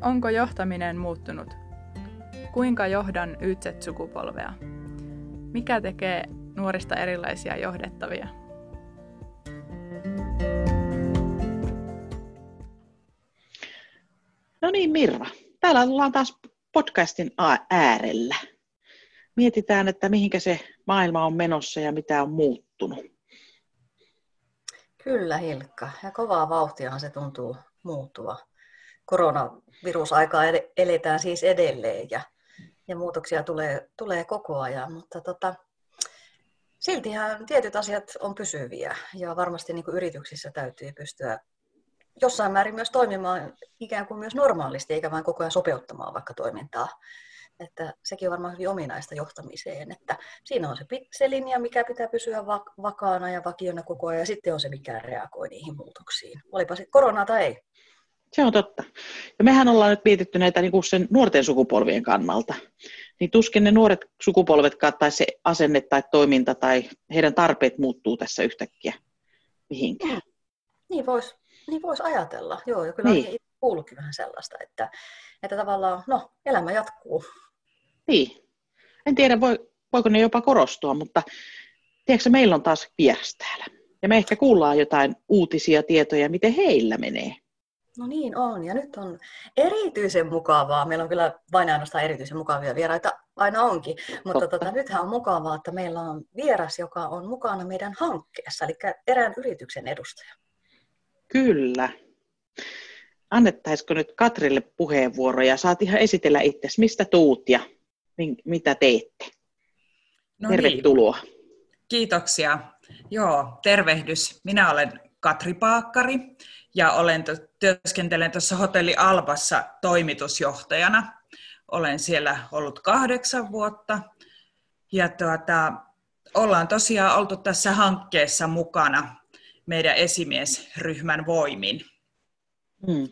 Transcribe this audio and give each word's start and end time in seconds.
Onko 0.00 0.28
johtaminen 0.28 0.96
muuttunut? 0.96 1.54
Kuinka 2.52 2.86
johdan 2.86 3.36
YZ-sukupolvea? 3.40 4.52
Mikä 5.52 5.80
tekee 5.80 6.24
nuorista 6.56 6.96
erilaisia 6.96 7.56
johdettavia? 7.56 8.28
No 14.60 14.70
niin, 14.70 14.90
Mirva. 14.90 15.26
Täällä 15.60 15.80
ollaan 15.80 16.12
taas 16.12 16.38
podcastin 16.72 17.30
äärellä. 17.70 18.36
Mietitään, 19.36 19.88
että 19.88 20.08
mihinkä 20.08 20.40
se 20.40 20.60
maailma 20.86 21.26
on 21.26 21.34
menossa 21.34 21.80
ja 21.80 21.92
mitä 21.92 22.22
on 22.22 22.30
muuttunut. 22.30 23.04
Kyllä, 25.04 25.38
Hilkka. 25.38 25.90
Ja 26.02 26.10
kovaa 26.10 26.48
vauhtiahan 26.48 27.00
se 27.00 27.10
tuntuu 27.10 27.56
muuttuva. 27.82 28.47
Koronavirusaikaa 29.08 30.42
eletään 30.76 31.18
siis 31.18 31.44
edelleen 31.44 32.10
ja, 32.10 32.20
ja 32.88 32.96
muutoksia 32.96 33.42
tulee, 33.42 33.88
tulee 33.96 34.24
koko 34.24 34.60
ajan, 34.60 34.92
mutta 34.92 35.20
tota, 35.20 35.54
siltihän 36.78 37.46
tietyt 37.46 37.76
asiat 37.76 38.12
on 38.20 38.34
pysyviä 38.34 38.96
ja 39.14 39.36
varmasti 39.36 39.72
niin 39.72 39.84
kuin 39.84 39.96
yrityksissä 39.96 40.50
täytyy 40.50 40.92
pystyä 40.92 41.38
jossain 42.22 42.52
määrin 42.52 42.74
myös 42.74 42.90
toimimaan 42.90 43.54
ikään 43.80 44.06
kuin 44.06 44.18
myös 44.18 44.34
normaalisti, 44.34 44.94
eikä 44.94 45.10
vain 45.10 45.24
koko 45.24 45.42
ajan 45.42 45.50
sopeuttamaan 45.50 46.14
vaikka 46.14 46.34
toimintaa. 46.34 46.88
Että 47.60 47.94
sekin 48.04 48.28
on 48.28 48.32
varmaan 48.32 48.52
hyvin 48.52 48.68
ominaista 48.68 49.14
johtamiseen, 49.14 49.92
että 49.92 50.16
siinä 50.44 50.70
on 50.70 50.76
se, 50.76 50.84
se 51.12 51.30
linja, 51.30 51.58
mikä 51.58 51.84
pitää 51.84 52.08
pysyä 52.08 52.46
vakaana 52.82 53.30
ja 53.30 53.42
vakiona 53.44 53.82
koko 53.82 54.06
ajan, 54.06 54.20
ja 54.20 54.26
sitten 54.26 54.54
on 54.54 54.60
se, 54.60 54.68
mikä 54.68 54.98
reagoi 54.98 55.48
niihin 55.48 55.76
muutoksiin. 55.76 56.42
Olipa 56.52 56.76
sitten 56.76 56.90
korona 56.90 57.26
tai 57.26 57.44
ei. 57.44 57.62
Se 58.32 58.44
on 58.44 58.52
totta. 58.52 58.84
Ja 59.38 59.44
mehän 59.44 59.68
ollaan 59.68 59.90
nyt 59.90 60.04
mietitty 60.04 60.38
näitä 60.38 60.60
niin 60.60 60.72
kuin 60.72 60.84
sen 60.84 61.08
nuorten 61.10 61.44
sukupolvien 61.44 62.02
kannalta. 62.02 62.54
Niin 63.20 63.30
tuskin 63.30 63.64
ne 63.64 63.70
nuoret 63.70 64.00
sukupolvetkaan 64.22 64.92
tai 64.98 65.10
se 65.10 65.26
asenne 65.44 65.80
tai 65.80 66.02
toiminta 66.10 66.54
tai 66.54 66.90
heidän 67.14 67.34
tarpeet 67.34 67.78
muuttuu 67.78 68.16
tässä 68.16 68.42
yhtäkkiä 68.42 68.94
mihinkään. 69.70 70.20
Niin 70.88 71.06
voisi 71.06 71.34
niin 71.68 71.82
vois 71.82 72.00
ajatella, 72.00 72.60
joo. 72.66 72.84
Ja 72.84 72.92
kyllä 72.92 73.10
niin. 73.10 73.36
kuullutkin 73.60 73.96
vähän 73.96 74.14
sellaista, 74.14 74.56
että, 74.60 74.90
että 75.42 75.56
tavallaan, 75.56 76.02
no, 76.06 76.32
elämä 76.46 76.72
jatkuu. 76.72 77.24
Niin. 78.06 78.30
En 79.06 79.14
tiedä, 79.14 79.40
voi, 79.40 79.68
voiko 79.92 80.08
ne 80.08 80.20
jopa 80.20 80.40
korostua, 80.40 80.94
mutta 80.94 81.22
tiedätkö, 82.04 82.30
meillä 82.30 82.54
on 82.54 82.62
taas 82.62 82.88
vieras 82.98 83.34
täällä. 83.34 83.64
Ja 84.02 84.08
me 84.08 84.16
ehkä 84.16 84.36
kuullaan 84.36 84.78
jotain 84.78 85.16
uutisia, 85.28 85.82
tietoja, 85.82 86.28
miten 86.28 86.52
heillä 86.52 86.98
menee. 86.98 87.36
No 87.98 88.06
niin 88.06 88.36
on, 88.36 88.64
ja 88.64 88.74
nyt 88.74 88.96
on 88.96 89.18
erityisen 89.56 90.26
mukavaa. 90.28 90.84
Meillä 90.84 91.02
on 91.02 91.08
kyllä 91.08 91.38
vain 91.52 91.70
ainoastaan 91.70 92.04
erityisen 92.04 92.36
mukavia 92.36 92.74
vieraita, 92.74 93.12
aina 93.36 93.62
onkin. 93.62 93.96
Mutta 94.24 94.48
tota, 94.48 94.70
nythän 94.70 95.02
on 95.02 95.08
mukavaa, 95.08 95.54
että 95.54 95.70
meillä 95.70 96.00
on 96.00 96.24
vieras, 96.36 96.78
joka 96.78 97.00
on 97.00 97.28
mukana 97.28 97.64
meidän 97.64 97.94
hankkeessa, 97.98 98.64
eli 98.64 98.74
erään 99.06 99.34
yrityksen 99.36 99.88
edustaja. 99.88 100.34
Kyllä. 101.28 101.88
Annettaisiko 103.30 103.94
nyt 103.94 104.12
Katrille 104.16 104.60
puheenvuoro 104.60 105.42
ja 105.42 105.56
saat 105.56 105.82
ihan 105.82 106.00
esitellä 106.00 106.40
itse, 106.40 106.68
mistä 106.78 107.04
tuut 107.04 107.48
ja 107.48 107.60
mitä 108.44 108.74
teette? 108.74 109.30
No 110.38 110.48
niin. 110.48 110.62
Tervetuloa. 110.62 111.18
Niin. 111.22 111.34
Kiitoksia. 111.88 112.58
Joo, 113.10 113.58
tervehdys. 113.62 114.40
Minä 114.44 114.70
olen 114.70 115.07
Katri 115.20 115.54
Paakkari 115.54 116.18
ja 116.74 116.92
olen 116.92 117.24
työskentelen 117.58 118.30
tuossa 118.30 118.56
hotelli 118.56 118.94
Albassa 118.96 119.64
toimitusjohtajana. 119.80 121.12
Olen 121.70 121.98
siellä 121.98 122.38
ollut 122.52 122.80
kahdeksan 122.80 123.52
vuotta 123.52 124.00
ja 124.92 125.08
tuota, 125.08 125.72
ollaan 126.34 126.68
tosiaan 126.68 127.18
oltu 127.18 127.36
tässä 127.36 127.72
hankkeessa 127.72 128.46
mukana 128.46 129.16
meidän 129.66 129.96
esimiesryhmän 129.96 131.26
voimin. 131.26 131.80
Hmm. 132.86 133.08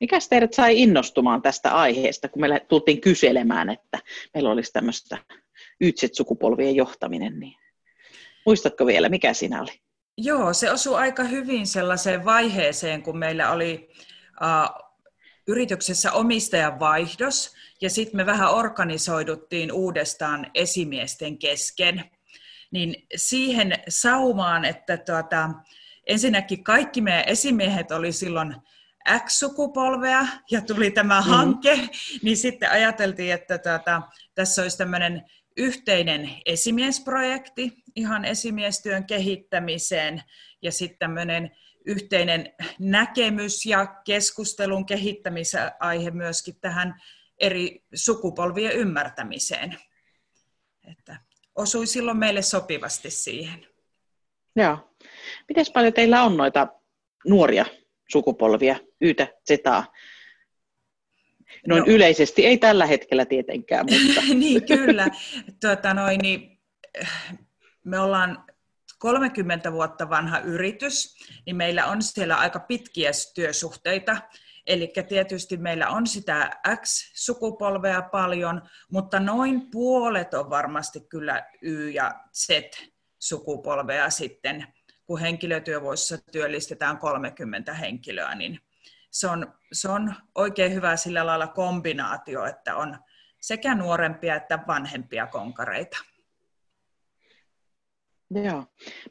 Mikäs 0.00 0.28
teidät 0.28 0.54
sai 0.54 0.82
innostumaan 0.82 1.42
tästä 1.42 1.70
aiheesta, 1.70 2.28
kun 2.28 2.40
meillä 2.40 2.60
tultiin 2.60 3.00
kyselemään, 3.00 3.70
että 3.70 3.98
meillä 4.34 4.50
olisi 4.50 4.72
tämmöistä 4.72 5.18
ytset-sukupolvien 5.80 6.76
johtaminen, 6.76 7.40
niin 7.40 7.54
muistatko 8.46 8.86
vielä, 8.86 9.08
mikä 9.08 9.32
siinä 9.32 9.62
oli? 9.62 9.80
Joo, 10.20 10.52
se 10.54 10.70
osui 10.70 10.96
aika 10.96 11.24
hyvin 11.24 11.66
sellaiseen 11.66 12.24
vaiheeseen, 12.24 13.02
kun 13.02 13.18
meillä 13.18 13.50
oli 13.50 13.88
uh, 14.40 14.88
yrityksessä 15.48 16.12
omistajan 16.12 16.80
vaihdos, 16.80 17.54
ja 17.80 17.90
sitten 17.90 18.16
me 18.16 18.26
vähän 18.26 18.50
organisoiduttiin 18.50 19.72
uudestaan 19.72 20.50
esimiesten 20.54 21.38
kesken. 21.38 22.04
Niin 22.70 23.06
siihen 23.16 23.74
saumaan, 23.88 24.64
että 24.64 24.96
tuota, 24.96 25.50
ensinnäkin 26.06 26.64
kaikki 26.64 27.00
meidän 27.00 27.24
esimiehet 27.26 27.90
oli 27.90 28.12
silloin 28.12 28.56
X-sukupolvea 29.24 30.26
ja 30.50 30.60
tuli 30.60 30.90
tämä 30.90 31.20
mm. 31.20 31.26
hanke, 31.26 31.88
niin 32.22 32.36
sitten 32.36 32.70
ajateltiin, 32.70 33.32
että 33.32 33.58
tuota, 33.58 34.02
tässä 34.34 34.62
olisi 34.62 34.78
tämmöinen 34.78 35.24
yhteinen 35.58 36.30
esimiesprojekti 36.46 37.72
ihan 37.96 38.24
esimiestyön 38.24 39.06
kehittämiseen 39.06 40.22
ja 40.62 40.72
sitten 40.72 40.98
tämmöinen 40.98 41.50
yhteinen 41.84 42.54
näkemys 42.78 43.66
ja 43.66 43.86
keskustelun 43.86 44.86
kehittämisaihe 44.86 46.10
myöskin 46.10 46.60
tähän 46.60 46.94
eri 47.40 47.84
sukupolvien 47.94 48.72
ymmärtämiseen. 48.72 49.78
Että 50.90 51.16
osui 51.54 51.86
silloin 51.86 52.16
meille 52.16 52.42
sopivasti 52.42 53.10
siihen. 53.10 53.66
Joo. 54.56 54.94
Miten 55.48 55.66
paljon 55.74 55.92
teillä 55.92 56.22
on 56.22 56.36
noita 56.36 56.68
nuoria 57.26 57.66
sukupolvia, 58.12 58.76
Ytä, 59.00 59.28
Zetaa? 59.48 59.92
Noin 61.66 61.80
no. 61.80 61.86
yleisesti, 61.88 62.46
ei 62.46 62.58
tällä 62.58 62.86
hetkellä 62.86 63.24
tietenkään, 63.24 63.86
mutta... 64.06 64.20
niin, 64.34 64.66
kyllä. 64.66 65.08
Tuota, 65.60 65.94
noin, 65.94 66.18
niin, 66.18 66.60
me 67.84 67.98
ollaan 67.98 68.44
30 68.98 69.72
vuotta 69.72 70.10
vanha 70.10 70.38
yritys, 70.38 71.16
niin 71.46 71.56
meillä 71.56 71.86
on 71.86 72.02
siellä 72.02 72.36
aika 72.36 72.60
pitkiä 72.60 73.10
työsuhteita. 73.34 74.16
Eli 74.66 74.92
tietysti 75.08 75.56
meillä 75.56 75.88
on 75.88 76.06
sitä 76.06 76.50
X-sukupolvea 76.76 78.02
paljon, 78.02 78.62
mutta 78.92 79.20
noin 79.20 79.70
puolet 79.70 80.34
on 80.34 80.50
varmasti 80.50 81.00
kyllä 81.00 81.46
Y- 81.62 81.90
ja 81.90 82.14
Z-sukupolvea 82.34 84.10
sitten, 84.10 84.66
kun 85.06 85.20
henkilötyövuosissa 85.20 86.18
työllistetään 86.32 86.98
30 86.98 87.74
henkilöä, 87.74 88.34
niin 88.34 88.60
se 89.10 89.26
on, 89.26 89.54
se 89.72 89.88
on 89.88 90.14
oikein 90.34 90.74
hyvä 90.74 90.96
sillä 90.96 91.26
lailla 91.26 91.46
kombinaatio, 91.46 92.44
että 92.44 92.76
on 92.76 92.98
sekä 93.40 93.74
nuorempia 93.74 94.34
että 94.34 94.58
vanhempia 94.66 95.26
konkareita. 95.26 95.98
Joo. 98.30 98.64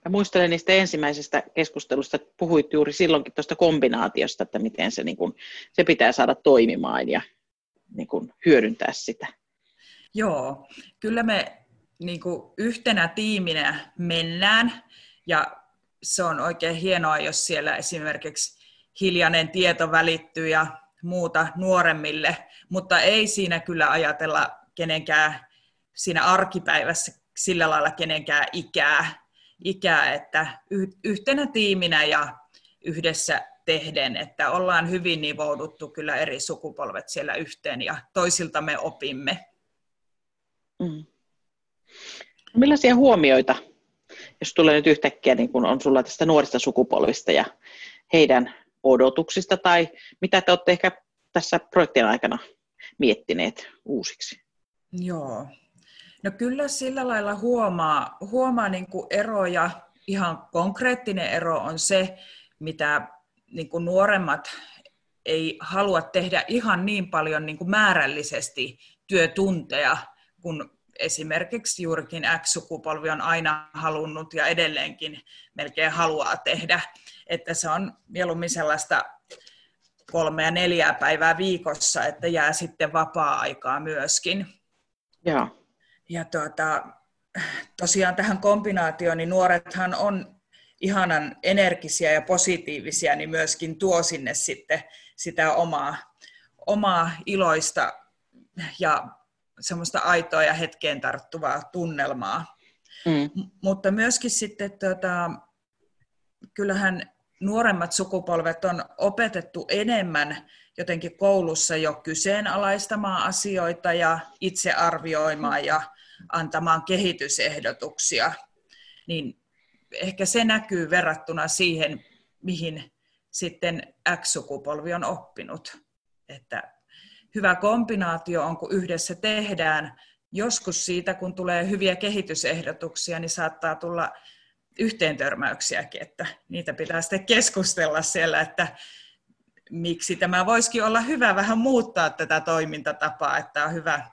Mä 0.05 0.09
muistelen 0.09 0.49
niistä 0.49 0.73
ensimmäisestä 0.73 1.43
keskustelusta, 1.55 2.15
että 2.15 2.33
puhuit 2.37 2.73
juuri 2.73 2.93
silloinkin 2.93 3.33
tuosta 3.33 3.55
kombinaatiosta, 3.55 4.43
että 4.43 4.59
miten 4.59 4.91
se, 4.91 5.03
niin 5.03 5.17
kun, 5.17 5.35
se 5.73 5.83
pitää 5.83 6.11
saada 6.11 6.35
toimimaan 6.35 7.09
ja 7.09 7.21
niin 7.95 8.07
kun, 8.07 8.33
hyödyntää 8.45 8.93
sitä. 8.93 9.27
Joo, 10.13 10.67
kyllä 10.99 11.23
me 11.23 11.65
niin 11.99 12.19
kuin 12.19 12.53
yhtenä 12.57 13.07
tiiminä 13.07 13.93
mennään 13.97 14.83
ja 15.27 15.57
se 16.03 16.23
on 16.23 16.39
oikein 16.39 16.75
hienoa, 16.75 17.17
jos 17.17 17.45
siellä 17.45 17.75
esimerkiksi 17.75 18.56
hiljainen 19.01 19.49
tieto 19.49 19.91
välittyy 19.91 20.47
ja 20.47 20.67
muuta 21.03 21.47
nuoremmille, 21.55 22.37
mutta 22.69 23.01
ei 23.01 23.27
siinä 23.27 23.59
kyllä 23.59 23.91
ajatella 23.91 24.49
kenenkään 24.75 25.47
siinä 25.95 26.23
arkipäivässä 26.25 27.11
sillä 27.37 27.69
lailla 27.69 27.91
kenenkään 27.91 28.45
ikää, 28.53 29.23
ikää 29.63 30.13
että 30.13 30.47
yhtenä 31.03 31.47
tiiminä 31.47 32.03
ja 32.03 32.37
yhdessä 32.85 33.47
tehden, 33.65 34.15
että 34.15 34.51
ollaan 34.51 34.89
hyvin 34.89 35.21
nivouduttu 35.21 35.89
kyllä 35.89 36.15
eri 36.15 36.39
sukupolvet 36.39 37.09
siellä 37.09 37.35
yhteen 37.35 37.81
ja 37.81 37.97
toisilta 38.13 38.61
me 38.61 38.77
opimme. 38.77 39.45
Mm. 40.79 41.05
Millaisia 42.55 42.95
huomioita, 42.95 43.55
jos 44.41 44.53
tulee 44.53 44.75
nyt 44.75 44.87
yhtäkkiä, 44.87 45.35
niin 45.35 45.49
kun 45.49 45.65
on 45.65 45.81
sulla 45.81 46.03
tästä 46.03 46.25
nuorista 46.25 46.59
sukupolvista 46.59 47.31
ja 47.31 47.45
heidän 48.13 48.53
odotuksista, 48.91 49.57
tai 49.57 49.89
mitä 50.21 50.41
te 50.41 50.51
olette 50.51 50.71
ehkä 50.71 50.91
tässä 51.33 51.59
projektin 51.59 52.05
aikana 52.05 52.37
miettineet 52.97 53.67
uusiksi? 53.85 54.41
Joo, 54.91 55.47
No 56.23 56.31
kyllä 56.31 56.67
sillä 56.67 57.07
lailla 57.07 57.35
huomaa, 57.35 58.17
huomaa 58.21 58.69
niin 58.69 58.87
kuin 58.89 59.07
eroja. 59.09 59.69
Ihan 60.07 60.47
konkreettinen 60.51 61.29
ero 61.29 61.59
on 61.59 61.79
se, 61.79 62.17
mitä 62.59 63.07
niin 63.51 63.69
kuin 63.69 63.85
nuoremmat 63.85 64.49
ei 65.25 65.57
halua 65.61 66.01
tehdä 66.01 66.43
ihan 66.47 66.85
niin 66.85 67.09
paljon 67.11 67.45
niin 67.45 67.57
kuin 67.57 67.69
määrällisesti 67.69 68.77
työtunteja, 69.07 69.97
kun 70.41 70.76
esimerkiksi 70.99 71.83
juurikin 71.83 72.23
X-sukupolvi 72.41 73.09
on 73.09 73.21
aina 73.21 73.69
halunnut 73.73 74.33
ja 74.33 74.47
edelleenkin 74.47 75.21
melkein 75.53 75.91
haluaa 75.91 76.37
tehdä. 76.37 76.81
Että 77.27 77.53
se 77.53 77.69
on 77.69 77.93
mieluummin 78.07 78.49
sellaista 78.49 79.05
kolme 80.11 80.43
ja 80.43 80.51
neljää 80.51 80.93
päivää 80.93 81.37
viikossa, 81.37 82.05
että 82.05 82.27
jää 82.27 82.53
sitten 82.53 82.93
vapaa-aikaa 82.93 83.79
myöskin. 83.79 84.47
Ja, 85.25 85.47
Ja 86.09 86.25
tuota, 86.25 86.83
tosiaan 87.77 88.15
tähän 88.15 88.37
kombinaatioon, 88.37 89.17
niin 89.17 89.29
nuorethan 89.29 89.95
on 89.95 90.35
ihanan 90.81 91.35
energisiä 91.43 92.11
ja 92.11 92.21
positiivisia, 92.21 93.15
niin 93.15 93.29
myöskin 93.29 93.79
tuo 93.79 94.03
sinne 94.03 94.33
sitten 94.33 94.83
sitä 95.15 95.53
omaa, 95.53 95.97
omaa 96.67 97.11
iloista 97.25 97.93
ja 98.79 99.07
semmoista 99.59 99.99
aitoa 99.99 100.43
ja 100.43 100.53
hetkeen 100.53 101.01
tarttuvaa 101.01 101.63
tunnelmaa. 101.63 102.57
mm, 103.05 103.29
Mutta 103.63 103.91
myöskin 103.91 104.31
sitten 104.31 104.71
tota, 104.71 105.31
kyllähän 106.53 107.11
nuoremmat 107.39 107.91
sukupolvet 107.91 108.65
on 108.65 108.85
opetettu 108.97 109.65
enemmän 109.69 110.49
jotenkin 110.77 111.17
koulussa 111.17 111.77
jo 111.77 111.93
kyseenalaistamaan 111.93 113.23
asioita 113.23 113.93
ja 113.93 114.19
itse 114.41 114.71
arvioimaan 114.71 115.65
ja 115.65 115.81
antamaan 116.31 116.83
kehitysehdotuksia, 116.83 118.33
niin 119.07 119.41
ehkä 119.91 120.25
se 120.25 120.43
näkyy 120.43 120.89
verrattuna 120.89 121.47
siihen, 121.47 122.05
mihin 122.43 122.91
sitten 123.31 123.93
X-sukupolvi 124.15 124.93
on 124.93 125.03
oppinut. 125.03 125.77
Että 126.29 126.76
hyvä 127.35 127.55
kombinaatio 127.55 128.43
on, 128.43 128.57
kun 128.57 128.71
yhdessä 128.71 129.15
tehdään. 129.15 129.99
Joskus 130.31 130.85
siitä, 130.85 131.13
kun 131.13 131.35
tulee 131.35 131.69
hyviä 131.69 131.95
kehitysehdotuksia, 131.95 133.19
niin 133.19 133.29
saattaa 133.29 133.75
tulla 133.75 134.11
yhteentörmäyksiäkin, 134.79 136.01
että 136.01 136.25
niitä 136.49 136.73
pitää 136.73 137.01
sitten 137.01 137.25
keskustella 137.25 138.01
siellä, 138.01 138.41
että 138.41 138.67
miksi 139.69 140.15
tämä 140.15 140.45
voisikin 140.45 140.83
olla 140.83 141.01
hyvä 141.01 141.35
vähän 141.35 141.57
muuttaa 141.57 142.09
tätä 142.09 142.39
toimintatapaa, 142.41 143.37
että 143.37 143.65
on 143.65 143.73
hyvä, 143.73 144.09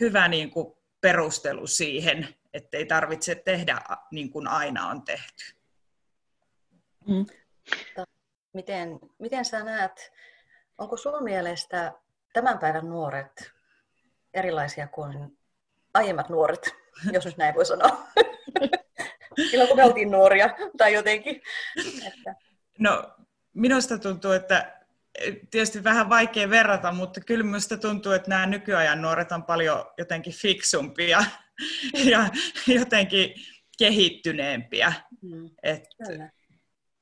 hyvä 0.00 0.28
niin 0.28 0.50
kuin 0.50 0.76
perustelu 1.00 1.66
siihen, 1.66 2.34
ettei 2.54 2.86
tarvitse 2.86 3.34
tehdä 3.34 3.80
niin 4.10 4.30
kuin 4.30 4.48
aina 4.48 4.86
on 4.86 5.02
tehty. 5.04 5.44
mm. 7.06 7.26
Miten, 8.52 8.98
miten 9.18 9.44
sä 9.44 9.64
näet, 9.64 10.12
onko 10.78 10.96
sun 10.96 11.24
mielestä 11.24 11.92
tämän 12.32 12.58
päivän 12.58 12.88
nuoret 12.88 13.52
erilaisia 14.34 14.88
kuin 14.88 15.38
aiemmat 15.94 16.28
nuoret, 16.28 16.74
jos 17.12 17.24
nyt 17.24 17.36
näin 17.36 17.54
voi 17.54 17.66
sanoa? 17.66 18.06
Silloin 19.50 19.68
kun 19.68 19.76
me 19.76 19.84
oltiin 19.84 20.10
nuoria 20.10 20.50
tai 20.78 20.92
jotenkin. 20.92 21.42
Että, 22.06 22.34
No 22.78 23.14
minusta 23.54 23.98
tuntuu, 23.98 24.32
että 24.32 24.80
tietysti 25.50 25.84
vähän 25.84 26.08
vaikea 26.08 26.50
verrata, 26.50 26.92
mutta 26.92 27.20
kyllä 27.20 27.44
minusta 27.44 27.76
tuntuu, 27.76 28.12
että 28.12 28.28
nämä 28.28 28.46
nykyajan 28.46 29.02
nuoret 29.02 29.32
on 29.32 29.44
paljon 29.44 29.84
jotenkin 29.98 30.32
fiksumpia 30.32 31.24
ja 32.12 32.28
jotenkin 32.66 33.34
kehittyneempiä. 33.78 34.92
mm, 35.22 35.50
Et, 35.62 35.84
kyllä. 36.06 36.30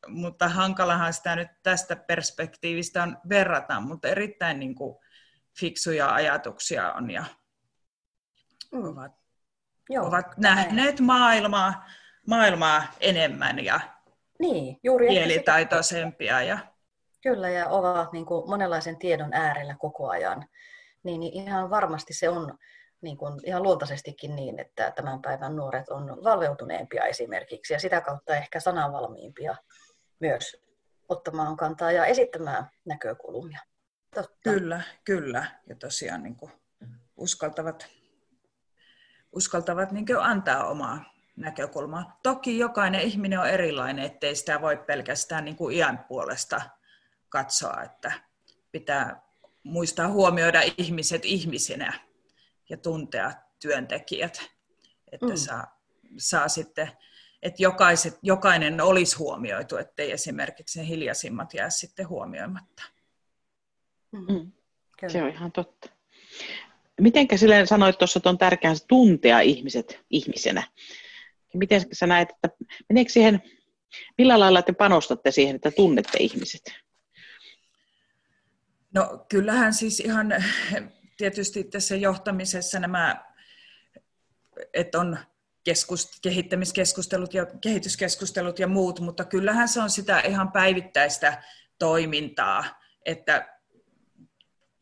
mutta 0.06 0.48
hankalahan 0.48 1.12
sitä 1.12 1.36
nyt 1.36 1.48
tästä 1.62 1.96
perspektiivistä 1.96 3.02
on 3.02 3.18
verrata, 3.28 3.80
mutta 3.80 4.08
erittäin 4.08 4.58
niin 4.58 4.74
kuin 4.74 4.96
fiksuja 5.60 6.14
ajatuksia 6.14 6.92
on 6.92 7.10
ja 7.10 7.24
Mm, 8.72 8.84
ovat, 8.84 9.12
joo, 9.90 10.06
ovat 10.06 10.26
nähneet 10.36 11.00
maailmaa, 11.00 11.84
maailmaa 12.26 12.82
enemmän 13.00 13.64
ja 13.64 13.80
Niin, 14.38 14.80
juuri 14.82 15.08
kielitaitoisempia. 15.08 16.42
Ja, 16.42 16.58
Kyllä, 17.22 17.48
ja 17.48 17.68
ovat 17.68 18.12
niin 18.12 18.26
kuin 18.26 18.50
monenlaisen 18.50 18.98
tiedon 18.98 19.32
äärellä 19.32 19.76
koko 19.78 20.08
ajan. 20.08 20.48
Niin, 21.02 21.20
niin 21.20 21.32
ihan 21.32 21.70
varmasti 21.70 22.14
se 22.14 22.28
on 22.28 22.58
niin 23.00 23.16
kuin 23.16 23.40
ihan 23.44 23.62
luontaisestikin 23.62 24.36
niin, 24.36 24.58
että 24.60 24.90
tämän 24.90 25.22
päivän 25.22 25.56
nuoret 25.56 25.88
on 25.88 26.24
valveutuneempia 26.24 27.04
esimerkiksi, 27.04 27.72
ja 27.72 27.80
sitä 27.80 28.00
kautta 28.00 28.36
ehkä 28.36 28.60
sananvalmiimpia 28.60 29.56
myös 30.20 30.56
ottamaan 31.08 31.56
kantaa 31.56 31.92
ja 31.92 32.06
esittämään 32.06 32.70
näkökulmia. 32.84 33.60
Totta. 34.14 34.38
kyllä, 34.42 34.82
kyllä. 35.04 35.46
Ja 35.66 35.76
tosiaan 35.76 36.22
niin 36.22 36.36
kuin 36.36 36.52
uskaltavat, 37.16 37.86
uskaltavat 39.32 39.92
niin 39.92 40.06
kuin 40.06 40.18
antaa 40.20 40.64
omaa 40.64 41.12
näkökulmaa. 41.36 42.18
Toki 42.22 42.58
jokainen 42.58 43.00
ihminen 43.00 43.40
on 43.40 43.48
erilainen, 43.48 44.04
ettei 44.04 44.34
sitä 44.36 44.60
voi 44.60 44.76
pelkästään 44.76 45.44
niin 45.44 45.56
kuin 45.56 45.76
iän 45.76 46.04
puolesta 46.08 46.60
katsoa, 47.28 47.82
että 47.82 48.12
pitää 48.72 49.22
muistaa 49.62 50.08
huomioida 50.08 50.60
ihmiset 50.78 51.24
ihmisinä 51.24 51.92
ja 52.68 52.76
tuntea 52.76 53.32
työntekijät, 53.62 54.50
että 55.12 55.26
Mm. 55.26 55.36
saa, 55.36 55.80
saa 56.18 56.48
sitten, 56.48 56.90
että 57.42 57.62
jokaiset, 57.62 58.18
jokainen 58.22 58.80
olisi 58.80 59.16
huomioitu, 59.16 59.76
ettei 59.76 60.12
esimerkiksi 60.12 60.80
ne 60.80 60.88
hiljaisimmat 60.88 61.54
jää 61.54 61.70
sitten 61.70 62.08
huomioimatta. 62.08 62.82
Mm. 64.12 64.52
Kyllä. 65.00 65.12
Se 65.12 65.22
on 65.22 65.28
ihan 65.28 65.52
totta. 65.52 65.90
Mitenkä 67.00 67.36
silleen 67.36 67.66
sanoit 67.66 67.98
tuossa, 67.98 68.18
että 68.18 68.30
on 68.30 68.38
tärkeää 68.38 68.74
tuntea 68.88 69.40
ihmiset 69.40 70.00
ihmisenä? 70.10 70.62
Miten 71.54 71.82
sä 71.92 72.06
näet, 72.06 72.30
että 72.30 72.48
meneekö 72.88 73.12
siihen, 73.12 73.42
millä 74.18 74.40
lailla 74.40 74.62
te 74.62 74.72
panostatte 74.72 75.30
siihen, 75.30 75.56
että 75.56 75.70
tunnette 75.70 76.18
ihmiset? 76.20 76.62
No 78.94 79.26
kyllähän 79.28 79.74
siis 79.74 80.00
ihan 80.00 80.34
tietysti 81.16 81.64
tässä 81.64 81.96
johtamisessa 81.96 82.78
nämä, 82.78 83.24
että 84.74 85.00
on 85.00 85.18
keskust, 85.64 86.08
kehittämiskeskustelut 86.22 87.34
ja 87.34 87.46
kehityskeskustelut 87.60 88.58
ja 88.58 88.66
muut, 88.66 89.00
mutta 89.00 89.24
kyllähän 89.24 89.68
se 89.68 89.80
on 89.80 89.90
sitä 89.90 90.20
ihan 90.20 90.52
päivittäistä 90.52 91.42
toimintaa, 91.78 92.64
että 93.04 93.57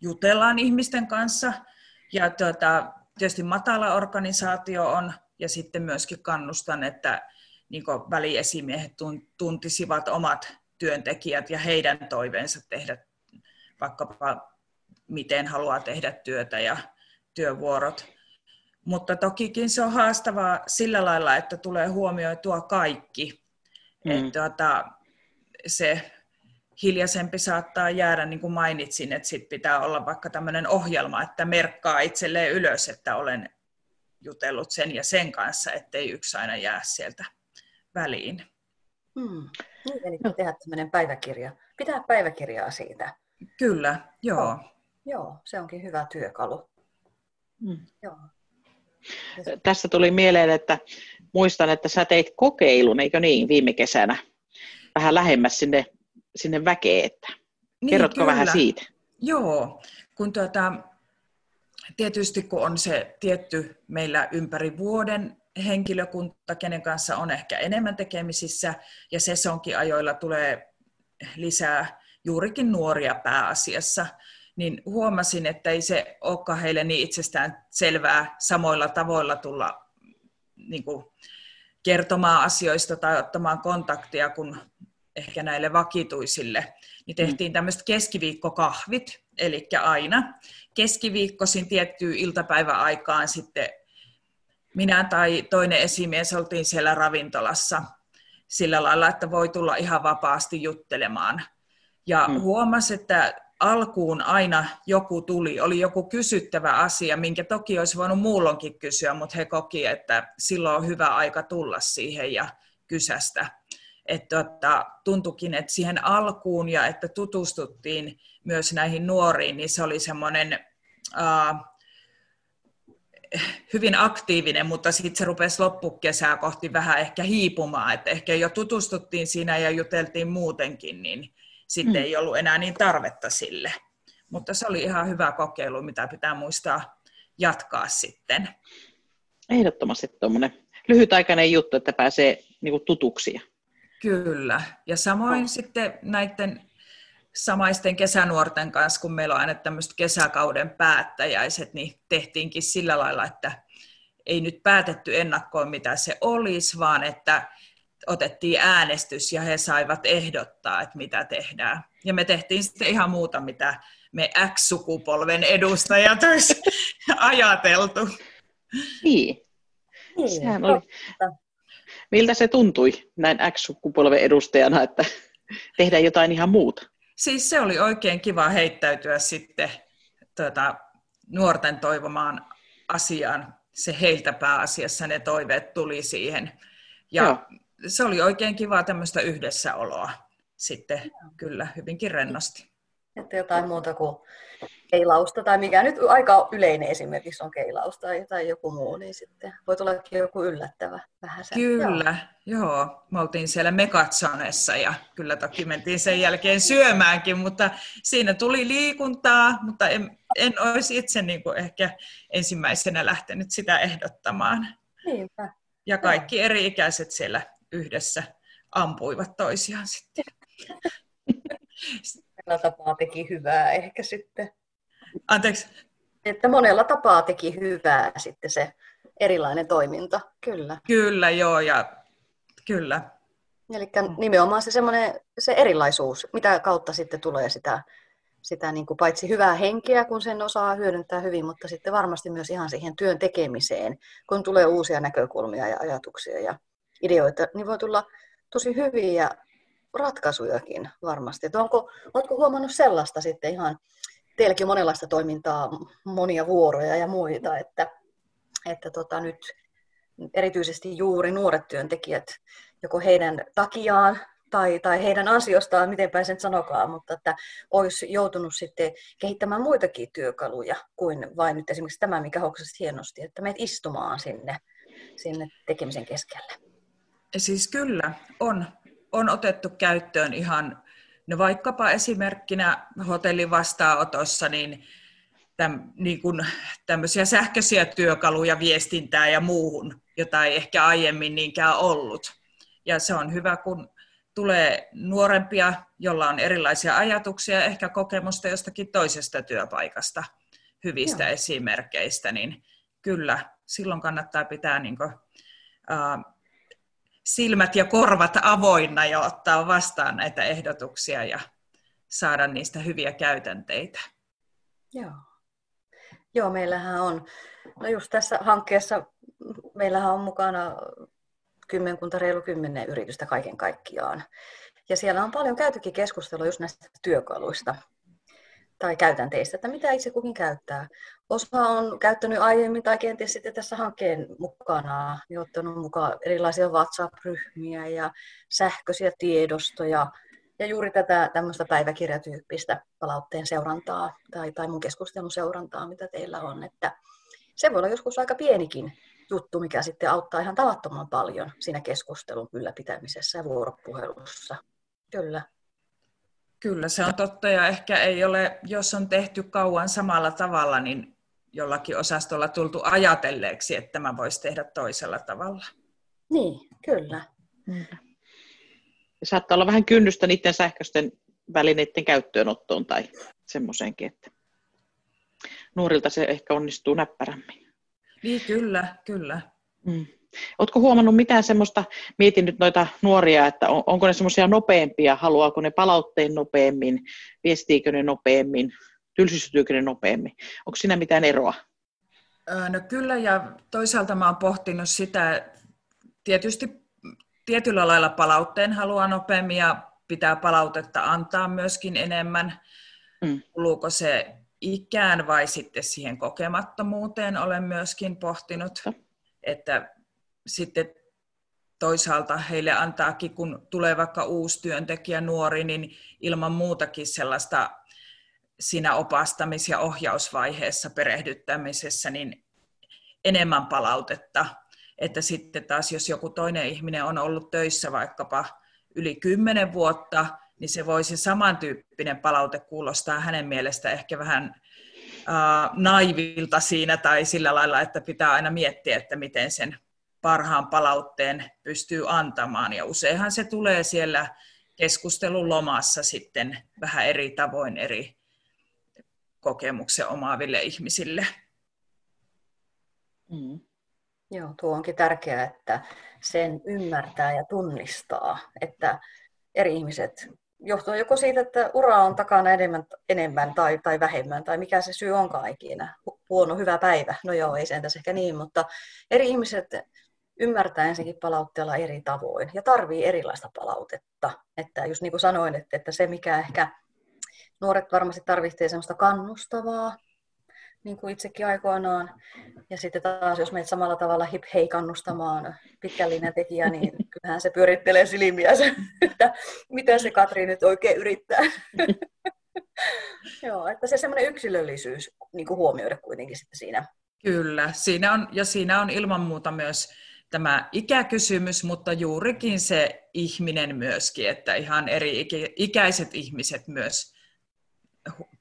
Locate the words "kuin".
28.40-28.52, 80.84-81.04, 193.94-194.16, 211.42-211.58, 238.86-238.96, 270.96-271.36, 286.22-286.46, 304.96-305.12, 475.12-475.20, 480.96-481.12, 495.46-495.58